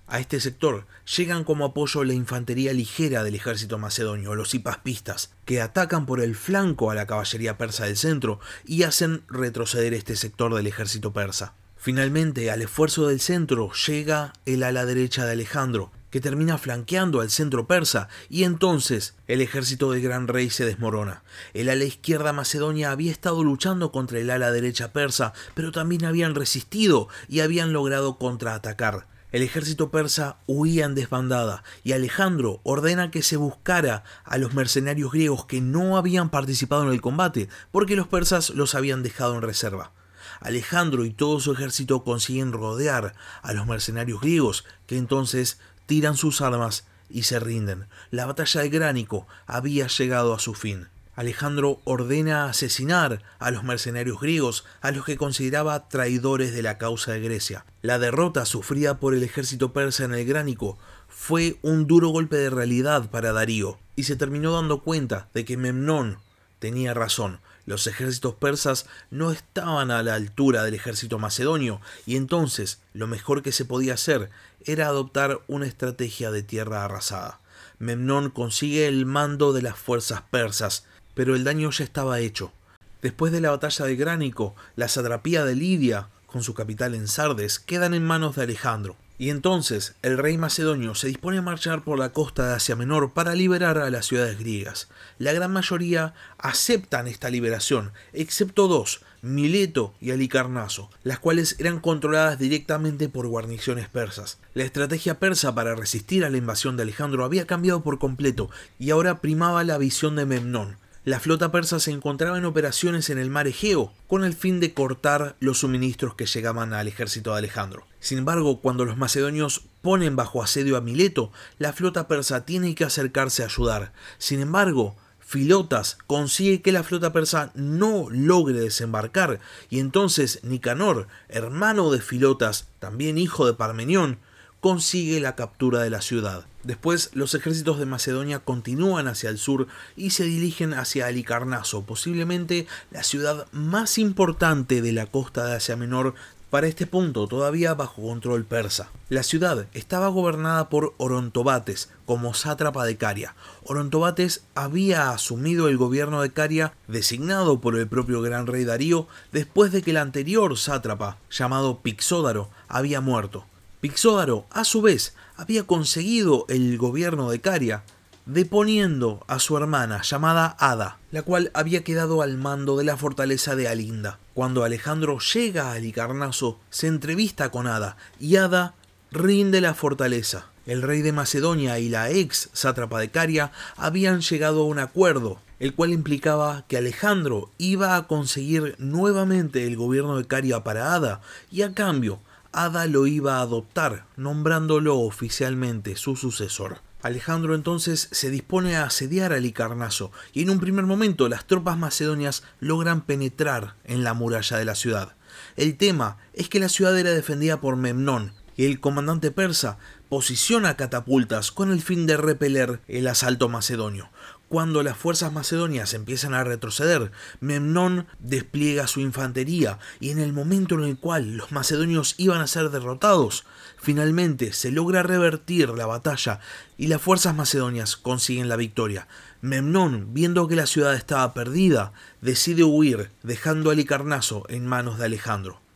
A 0.06 0.20
este 0.20 0.42
sector 0.42 0.86
llegan 1.16 1.46
como 1.46 1.64
apoyo 1.64 2.04
la 2.04 2.14
infantería 2.14 2.74
ligera 2.74 3.24
del 3.24 3.36
ejército 3.36 3.78
macedonio, 3.78 4.36
los 4.36 4.54
hipaspistas, 4.54 5.32
que 5.46 5.62
atacan 5.62 6.06
por 6.06 6.20
el 6.20 6.36
flanco 6.36 6.92
a 6.92 6.96
la 6.96 7.08
caballería 7.08 7.58
persa 7.58 7.86
del 7.86 7.96
centro 7.96 8.42
y 8.66 8.84
hacen 8.84 9.24
retroceder 9.30 9.94
este 9.94 10.18
sector 10.18 10.54
del 10.54 10.68
ejército 10.68 11.14
persa. 11.14 11.54
Finalmente, 11.78 12.52
al 12.52 12.62
esfuerzo 12.62 13.08
del 13.08 13.22
centro 13.22 13.72
llega 13.88 14.34
el 14.46 14.64
ala 14.64 14.86
derecha 14.86 15.26
de 15.26 15.32
Alejandro, 15.32 15.92
termina 16.22 16.58
flanqueando 16.58 17.22
al 17.22 17.30
centro 17.30 17.68
persa, 17.68 18.10
y 18.30 18.44
entonces 18.44 19.16
el 19.28 19.42
ejército 19.42 19.92
del 19.92 20.02
gran 20.02 20.28
rey 20.28 20.50
se 20.50 20.66
desmorona. 20.66 21.24
El 21.54 21.70
ala 21.70 21.84
izquierda 21.84 22.34
macedonia 22.34 22.92
había 22.92 23.12
estado 23.12 23.44
luchando 23.44 23.92
contra 23.92 24.20
el 24.20 24.30
ala 24.30 24.52
derecha 24.52 24.94
persa, 24.94 25.34
pero 25.54 25.72
también 25.72 26.06
habían 26.06 26.36
resistido 26.36 27.10
y 27.28 27.42
habían 27.42 27.74
logrado 27.74 28.18
contraatacar. 28.18 29.08
El 29.34 29.44
ejército 29.44 29.92
persa 29.92 30.38
huía 30.48 30.86
en 30.86 30.96
desbandada 30.96 31.64
y 31.84 31.92
Alejandro 31.92 32.62
ordena 32.64 33.12
que 33.12 33.22
se 33.22 33.36
buscara 33.36 34.04
a 34.24 34.38
los 34.38 34.54
mercenarios 34.54 35.12
griegos 35.12 35.46
que 35.46 35.60
no 35.60 35.98
habían 35.98 36.30
participado 36.30 36.84
en 36.84 36.92
el 36.92 37.02
combate 37.02 37.50
porque 37.72 37.98
los 37.98 38.08
persas 38.08 38.52
los 38.52 38.74
habían 38.74 39.04
dejado 39.04 39.36
en 39.36 39.42
reserva. 39.42 39.92
Alejandro 40.40 41.04
y 41.04 41.12
todo 41.12 41.40
su 41.40 41.52
ejército 41.52 42.04
consiguen 42.04 42.54
rodear 42.54 43.16
a 43.42 43.54
los 43.54 43.68
mercenarios 43.68 44.22
griegos 44.22 44.66
que 44.86 44.98
entonces 44.98 45.60
tiran 45.88 46.16
sus 46.16 46.42
armas 46.42 46.86
y 47.10 47.24
se 47.24 47.40
rinden. 47.40 47.88
La 48.12 48.28
batalla 48.28 48.62
de 48.62 48.70
Gránico 48.70 49.28
había 49.48 49.88
llegado 49.88 50.36
a 50.36 50.40
su 50.40 50.54
fin. 50.54 50.90
Alejandro 51.16 51.82
ordena 51.84 52.46
asesinar 52.46 53.24
a 53.40 53.50
los 53.50 53.64
mercenarios 53.64 54.20
griegos, 54.20 54.66
a 54.82 54.92
los 54.92 55.04
que 55.04 55.18
consideraba 55.18 55.90
traidores 55.90 56.54
de 56.54 56.62
la 56.62 56.78
causa 56.78 57.14
de 57.14 57.22
Grecia. 57.22 57.66
La 57.82 57.98
derrota 57.98 58.46
sufrida 58.46 59.00
por 59.00 59.16
el 59.16 59.24
ejército 59.24 59.74
persa 59.74 60.04
en 60.04 60.14
el 60.14 60.26
Gránico 60.26 60.78
fue 61.08 61.58
un 61.64 61.88
duro 61.88 62.10
golpe 62.10 62.36
de 62.36 62.52
realidad 62.52 63.10
para 63.10 63.32
Darío, 63.32 63.80
y 63.96 64.04
se 64.04 64.16
terminó 64.16 64.54
dando 64.54 64.84
cuenta 64.84 65.28
de 65.34 65.44
que 65.44 65.58
Memnón 65.58 66.20
tenía 66.60 66.94
razón. 66.94 67.40
Los 67.68 67.86
ejércitos 67.86 68.34
persas 68.34 68.86
no 69.12 69.30
estaban 69.30 69.92
a 69.92 70.02
la 70.02 70.16
altura 70.16 70.64
del 70.64 70.74
ejército 70.74 71.20
macedonio, 71.20 71.82
y 72.06 72.16
entonces 72.16 72.80
lo 72.94 73.08
mejor 73.08 73.44
que 73.44 73.52
se 73.52 73.66
podía 73.66 73.96
hacer 73.96 74.30
era 74.64 74.88
adoptar 74.88 75.42
una 75.48 75.68
estrategia 75.68 76.32
de 76.32 76.44
tierra 76.44 76.86
arrasada. 76.86 77.42
Memnón 77.78 78.30
consigue 78.30 78.88
el 78.88 79.06
mando 79.06 79.52
de 79.52 79.64
las 79.64 79.78
fuerzas 79.78 80.22
persas, 80.32 80.86
pero 81.14 81.36
el 81.36 81.44
daño 81.44 81.70
ya 81.70 81.84
estaba 81.84 82.22
hecho. 82.22 82.54
Después 83.02 83.34
de 83.34 83.42
la 83.42 83.52
batalla 83.52 83.84
de 83.84 83.98
Gránico, 83.98 84.56
la 84.78 84.88
satrapía 84.88 85.44
de 85.44 85.56
Lidia, 85.56 86.08
con 86.26 86.44
su 86.44 86.54
capital 86.54 86.96
en 86.96 87.10
Sardes, 87.10 87.60
quedan 87.60 87.94
en 87.94 88.06
manos 88.06 88.38
de 88.38 88.44
Alejandro. 88.44 88.96
Y 89.20 89.32
entonces 89.32 89.96
el 90.04 90.18
rey 90.18 90.38
macedonio 90.38 90.94
se 90.94 91.08
dispone 91.08 91.40
a 91.40 91.42
marchar 91.42 91.84
por 91.84 91.98
la 91.98 92.14
costa 92.14 92.48
de 92.48 92.56
Asia 92.56 92.76
Menor 92.76 93.14
para 93.14 93.34
liberar 93.34 93.80
a 93.80 93.90
las 93.90 94.06
ciudades 94.06 94.38
griegas. 94.38 94.90
La 95.18 95.34
gran 95.34 95.52
mayoría 95.52 96.14
aceptan 96.38 97.08
esta 97.08 97.30
liberación, 97.32 97.94
excepto 98.14 98.68
dos, 98.68 99.02
Mileto 99.24 99.96
y 100.00 100.12
Alicarnaso, 100.12 100.92
las 101.04 101.18
cuales 101.18 101.56
eran 101.58 101.80
controladas 101.80 102.38
directamente 102.38 103.10
por 103.10 103.28
guarniciones 103.28 103.90
persas. 103.90 104.38
La 104.54 104.64
estrategia 104.64 105.20
persa 105.20 105.56
para 105.56 105.74
resistir 105.74 106.24
a 106.24 106.30
la 106.30 106.38
invasión 106.38 106.78
de 106.78 106.84
Alejandro 106.84 107.26
había 107.26 107.48
cambiado 107.48 107.82
por 107.82 107.98
completo 107.98 108.52
y 108.78 108.92
ahora 108.92 109.20
primaba 109.20 109.64
la 109.64 109.80
visión 109.80 110.16
de 110.16 110.28
Memnón, 110.28 110.78
la 111.08 111.22
flota 111.22 111.54
persa 111.54 111.80
se 111.80 111.92
encontraba 111.92 112.38
en 112.38 112.44
operaciones 112.44 113.10
en 113.10 113.18
el 113.18 113.30
mar 113.30 113.48
Egeo, 113.48 113.94
con 114.08 114.26
el 114.26 114.34
fin 114.34 114.60
de 114.60 114.74
cortar 114.74 115.38
los 115.40 115.60
suministros 115.60 116.16
que 116.16 116.26
llegaban 116.26 116.74
al 116.74 116.90
ejército 116.90 117.32
de 117.32 117.38
Alejandro. 117.38 117.88
Sin 118.02 118.18
embargo, 118.18 118.60
cuando 118.60 118.84
los 118.84 118.98
macedonios 118.98 119.62
ponen 119.82 120.18
bajo 120.18 120.44
asedio 120.44 120.76
a 120.76 120.82
Mileto, 120.82 121.32
la 121.60 121.72
flota 121.72 122.10
persa 122.10 122.44
tiene 122.44 122.76
que 122.76 122.84
acercarse 122.84 123.42
a 123.42 123.46
ayudar. 123.46 123.94
Sin 124.18 124.42
embargo, 124.42 124.98
Filotas 125.22 125.98
consigue 126.08 126.62
que 126.62 126.74
la 126.74 126.84
flota 126.84 127.14
persa 127.14 127.52
no 127.56 128.08
logre 128.10 128.60
desembarcar, 128.60 129.40
y 129.70 129.80
entonces 129.80 130.42
Nicanor, 130.44 131.08
hermano 131.30 131.90
de 131.90 132.02
Filotas, 132.02 132.68
también 132.80 133.18
hijo 133.18 133.46
de 133.46 133.54
Parmenión, 133.54 134.20
consigue 134.60 135.22
la 135.22 135.38
captura 135.38 135.82
de 135.82 135.90
la 135.90 136.02
ciudad. 136.02 136.46
Después 136.68 137.12
los 137.14 137.34
ejércitos 137.34 137.80
de 137.80 137.86
Macedonia 137.86 138.40
continúan 138.40 139.08
hacia 139.08 139.30
el 139.30 139.38
sur 139.38 139.68
y 139.96 140.10
se 140.10 140.26
dirigen 140.26 140.74
hacia 140.74 141.08
Alicarnaso, 141.08 141.86
posiblemente 141.86 142.68
la 142.92 143.04
ciudad 143.04 143.48
más 143.54 143.98
importante 143.98 144.82
de 144.82 144.92
la 144.92 145.06
costa 145.06 145.46
de 145.46 145.56
Asia 145.56 145.78
Menor 145.78 146.14
para 146.50 146.68
este 146.68 146.86
punto 146.86 147.26
todavía 147.30 147.74
bajo 147.74 148.02
control 148.02 148.44
persa. 148.44 148.90
La 149.08 149.24
ciudad 149.24 149.68
estaba 149.74 150.10
gobernada 150.10 150.68
por 150.68 150.94
Orontobates 150.98 151.90
como 152.06 152.34
sátrapa 152.34 152.84
de 152.84 152.98
Caria. 152.98 153.34
Orontobates 153.64 154.44
había 154.54 155.12
asumido 155.12 155.70
el 155.70 155.78
gobierno 155.78 156.22
de 156.22 156.34
Caria 156.34 156.74
designado 156.90 157.62
por 157.62 157.78
el 157.78 157.88
propio 157.88 158.22
gran 158.22 158.46
rey 158.46 158.66
Darío 158.66 159.08
después 159.32 159.72
de 159.72 159.82
que 159.82 159.92
el 159.92 159.98
anterior 159.98 160.58
sátrapa, 160.58 161.18
llamado 161.32 161.80
Pixódaro, 161.80 162.50
había 162.68 163.00
muerto. 163.00 163.46
Pixódaro, 163.80 164.48
a 164.50 164.64
su 164.64 164.82
vez, 164.82 165.14
había 165.38 165.64
conseguido 165.64 166.46
el 166.50 166.78
gobierno 166.78 167.30
de 167.30 167.40
Caria, 167.40 167.84
deponiendo 168.26 169.24
a 169.28 169.40
su 169.40 169.56
hermana 169.56 170.02
llamada 170.02 170.58
Ada, 170.60 170.98
la 171.12 171.22
cual 171.22 171.52
había 171.54 171.84
quedado 171.84 172.22
al 172.22 172.38
mando 172.38 172.76
de 172.76 172.84
la 172.84 172.98
fortaleza 172.98 173.56
de 173.56 173.68
Alinda. 173.68 174.20
Cuando 174.34 174.64
Alejandro 174.64 175.20
llega 175.20 175.70
a 175.70 175.74
Alicarnaso, 175.74 176.60
se 176.70 176.88
entrevista 176.88 177.50
con 177.50 177.68
Ada 177.68 177.96
y 178.20 178.36
Ada 178.36 178.74
rinde 179.12 179.62
la 179.62 179.74
fortaleza. 179.74 180.48
El 180.66 180.82
rey 180.82 181.02
de 181.02 181.14
Macedonia 181.14 181.80
y 181.80 181.88
la 181.88 182.10
ex 182.10 182.50
sátrapa 182.52 183.00
de 183.00 183.10
Caria 183.10 183.54
habían 183.78 184.20
llegado 184.20 184.64
a 184.64 184.66
un 184.66 184.80
acuerdo, 184.80 185.40
el 185.60 185.74
cual 185.74 185.94
implicaba 185.94 186.66
que 186.68 186.78
Alejandro 186.78 187.52
iba 187.58 187.96
a 187.96 188.08
conseguir 188.08 188.76
nuevamente 188.78 189.66
el 189.66 189.78
gobierno 189.78 190.18
de 190.18 190.26
Caria 190.26 190.64
para 190.64 190.94
Ada 190.94 191.22
y 191.50 191.62
a 191.62 191.74
cambio 191.74 192.20
Ada 192.52 192.88
lo 192.88 193.08
iba 193.08 193.38
a 193.38 193.42
adoptar, 193.42 194.06
nombrándolo 194.16 195.00
oficialmente 195.00 195.96
su 195.96 196.16
sucesor. 196.16 196.82
Alejandro 197.02 197.54
entonces 197.54 198.10
se 198.12 198.30
dispone 198.30 198.76
a 198.76 198.84
asediar 198.84 199.32
a 199.32 199.38
Licarnaso 199.38 200.12
y 200.34 200.42
en 200.42 200.50
un 200.50 200.60
primer 200.60 200.86
momento 200.86 201.30
las 201.30 201.46
tropas 201.46 201.78
macedonias 201.78 202.44
logran 202.60 203.02
penetrar 203.02 203.76
en 203.84 204.04
la 204.04 204.14
muralla 204.14 204.58
de 204.58 204.66
la 204.66 204.76
ciudad. 204.76 205.16
El 205.56 205.78
tema 205.78 206.18
es 206.34 206.50
que 206.50 206.60
la 206.60 206.70
ciudad 206.70 206.98
era 206.98 207.12
defendida 207.12 207.62
por 207.62 207.76
Memnón 207.76 208.34
y 208.56 208.66
el 208.66 208.80
comandante 208.80 209.32
persa 209.32 209.78
posiciona 210.10 210.76
catapultas 210.76 211.52
con 211.52 211.72
el 211.72 211.82
fin 211.82 212.08
de 212.08 212.18
repeler 212.18 212.82
el 212.88 213.08
asalto 213.08 213.48
macedonio. 213.48 214.10
Cuando 214.50 214.82
las 214.82 214.96
fuerzas 214.96 215.34
macedonias 215.34 215.94
empiezan 215.94 216.34
a 216.34 216.46
retroceder, 216.46 217.12
Memnón 217.42 218.08
despliega 218.20 218.88
su 218.88 219.02
infantería 219.02 219.78
y 220.00 220.12
en 220.12 220.20
el 220.20 220.32
momento 220.32 220.76
en 220.76 220.86
el 220.86 220.98
cual 220.98 221.36
los 221.36 221.52
macedonios 221.52 222.16
iban 222.18 222.40
a 222.40 222.48
ser 222.48 222.70
derrotados, 222.70 223.44
finalmente 223.78 224.54
se 224.54 224.72
logra 224.72 225.04
revertir 225.04 225.68
la 225.70 225.86
batalla 225.86 226.40
y 226.78 226.88
las 226.88 227.02
fuerzas 227.02 227.36
macedonias 227.36 227.98
consiguen 227.98 228.48
la 228.48 228.56
victoria. 228.56 229.10
Memnón, 229.42 230.14
viendo 230.14 230.48
que 230.48 230.56
la 230.56 230.66
ciudad 230.66 230.96
estaba 230.96 231.34
perdida, 231.34 231.92
decide 232.22 232.64
huir, 232.64 233.12
dejando 233.24 233.70
a 233.70 233.76
Licarnaso 233.76 234.46
en 234.48 234.66
manos 234.66 234.98
de 234.98 235.06
Alejandro 235.06 235.67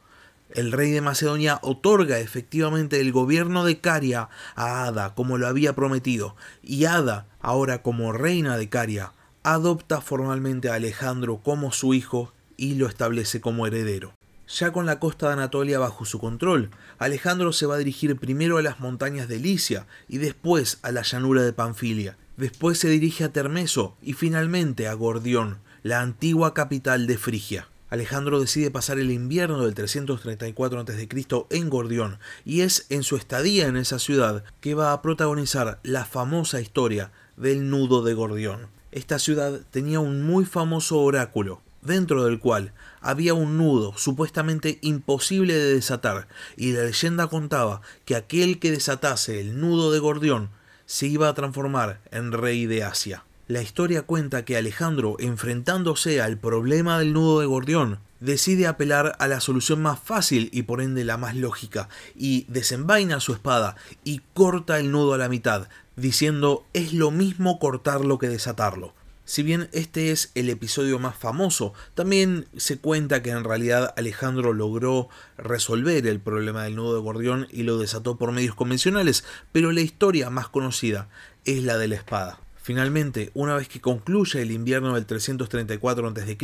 el 0.55 0.71
rey 0.71 0.91
de 0.91 1.01
Macedonia 1.01 1.59
otorga 1.61 2.19
efectivamente 2.19 2.99
el 2.99 3.11
gobierno 3.11 3.63
de 3.65 3.79
Caria 3.79 4.29
a 4.55 4.85
Ada 4.85 5.15
como 5.15 5.37
lo 5.37 5.47
había 5.47 5.73
prometido, 5.73 6.35
y 6.63 6.85
Ada, 6.85 7.27
ahora 7.39 7.81
como 7.81 8.11
reina 8.11 8.57
de 8.57 8.69
Caria, 8.69 9.13
adopta 9.43 10.01
formalmente 10.01 10.69
a 10.69 10.75
Alejandro 10.75 11.37
como 11.43 11.71
su 11.71 11.93
hijo 11.93 12.33
y 12.57 12.75
lo 12.75 12.87
establece 12.87 13.41
como 13.41 13.65
heredero. 13.65 14.13
Ya 14.47 14.71
con 14.71 14.85
la 14.85 14.99
costa 14.99 15.27
de 15.27 15.33
Anatolia 15.33 15.79
bajo 15.79 16.03
su 16.03 16.19
control, 16.19 16.71
Alejandro 16.99 17.53
se 17.53 17.65
va 17.65 17.75
a 17.75 17.77
dirigir 17.77 18.17
primero 18.17 18.57
a 18.57 18.61
las 18.61 18.79
montañas 18.79 19.29
de 19.29 19.39
Licia 19.39 19.87
y 20.09 20.17
después 20.17 20.79
a 20.81 20.91
la 20.91 21.03
llanura 21.03 21.41
de 21.41 21.53
Panfilia. 21.53 22.17
Después 22.35 22.77
se 22.77 22.89
dirige 22.89 23.23
a 23.23 23.31
Termeso 23.31 23.95
y 24.01 24.13
finalmente 24.13 24.87
a 24.87 24.93
Gordión, 24.93 25.59
la 25.83 26.01
antigua 26.01 26.53
capital 26.53 27.07
de 27.07 27.17
Frigia. 27.17 27.67
Alejandro 27.91 28.39
decide 28.39 28.71
pasar 28.71 28.99
el 28.99 29.11
invierno 29.11 29.65
del 29.65 29.73
334 29.73 30.79
a.C. 30.79 31.09
en 31.49 31.69
Gordión, 31.69 32.19
y 32.45 32.61
es 32.61 32.85
en 32.87 33.03
su 33.03 33.17
estadía 33.17 33.67
en 33.67 33.75
esa 33.75 33.99
ciudad 33.99 34.45
que 34.61 34.75
va 34.75 34.93
a 34.93 35.01
protagonizar 35.01 35.81
la 35.83 36.05
famosa 36.05 36.61
historia 36.61 37.11
del 37.35 37.69
nudo 37.69 38.01
de 38.01 38.13
Gordión. 38.13 38.67
Esta 38.93 39.19
ciudad 39.19 39.59
tenía 39.71 39.99
un 39.99 40.23
muy 40.23 40.45
famoso 40.45 41.01
oráculo, 41.01 41.61
dentro 41.81 42.23
del 42.23 42.39
cual 42.39 42.71
había 43.01 43.33
un 43.33 43.57
nudo 43.57 43.93
supuestamente 43.97 44.79
imposible 44.81 45.53
de 45.53 45.73
desatar, 45.73 46.29
y 46.55 46.71
la 46.71 46.83
leyenda 46.83 47.27
contaba 47.27 47.81
que 48.05 48.15
aquel 48.15 48.59
que 48.59 48.71
desatase 48.71 49.41
el 49.41 49.59
nudo 49.59 49.91
de 49.91 49.99
Gordión 49.99 50.49
se 50.85 51.07
iba 51.07 51.27
a 51.27 51.33
transformar 51.33 51.99
en 52.11 52.31
rey 52.31 52.67
de 52.67 52.85
Asia. 52.85 53.25
La 53.51 53.61
historia 53.61 54.03
cuenta 54.03 54.45
que 54.45 54.55
Alejandro, 54.55 55.17
enfrentándose 55.19 56.21
al 56.21 56.37
problema 56.37 56.97
del 56.97 57.11
nudo 57.11 57.41
de 57.41 57.47
Gordión, 57.47 57.99
decide 58.21 58.65
apelar 58.65 59.17
a 59.19 59.27
la 59.27 59.41
solución 59.41 59.81
más 59.81 59.99
fácil 59.99 60.47
y 60.53 60.61
por 60.61 60.81
ende 60.81 61.03
la 61.03 61.17
más 61.17 61.35
lógica, 61.35 61.89
y 62.15 62.45
desenvaina 62.47 63.19
su 63.19 63.33
espada 63.33 63.75
y 64.05 64.21
corta 64.33 64.79
el 64.79 64.89
nudo 64.89 65.15
a 65.15 65.17
la 65.17 65.27
mitad, 65.27 65.67
diciendo 65.97 66.63
es 66.71 66.93
lo 66.93 67.11
mismo 67.11 67.59
cortarlo 67.59 68.19
que 68.19 68.29
desatarlo. 68.29 68.93
Si 69.25 69.43
bien 69.43 69.67
este 69.73 70.11
es 70.11 70.31
el 70.33 70.49
episodio 70.49 70.97
más 70.97 71.17
famoso, 71.17 71.73
también 71.93 72.47
se 72.55 72.77
cuenta 72.77 73.21
que 73.21 73.31
en 73.31 73.43
realidad 73.43 73.93
Alejandro 73.97 74.53
logró 74.53 75.09
resolver 75.37 76.07
el 76.07 76.21
problema 76.21 76.63
del 76.63 76.77
nudo 76.77 76.95
de 76.95 77.01
Gordión 77.01 77.49
y 77.51 77.63
lo 77.63 77.77
desató 77.77 78.15
por 78.15 78.31
medios 78.31 78.55
convencionales, 78.55 79.25
pero 79.51 79.73
la 79.73 79.81
historia 79.81 80.29
más 80.29 80.47
conocida 80.47 81.09
es 81.43 81.65
la 81.65 81.77
de 81.77 81.89
la 81.89 81.95
espada. 81.95 82.39
Finalmente, 82.61 83.31
una 83.33 83.55
vez 83.55 83.67
que 83.67 83.81
concluye 83.81 84.41
el 84.41 84.51
invierno 84.51 84.93
del 84.93 85.05
334 85.05 86.07
a.C., 86.07 86.37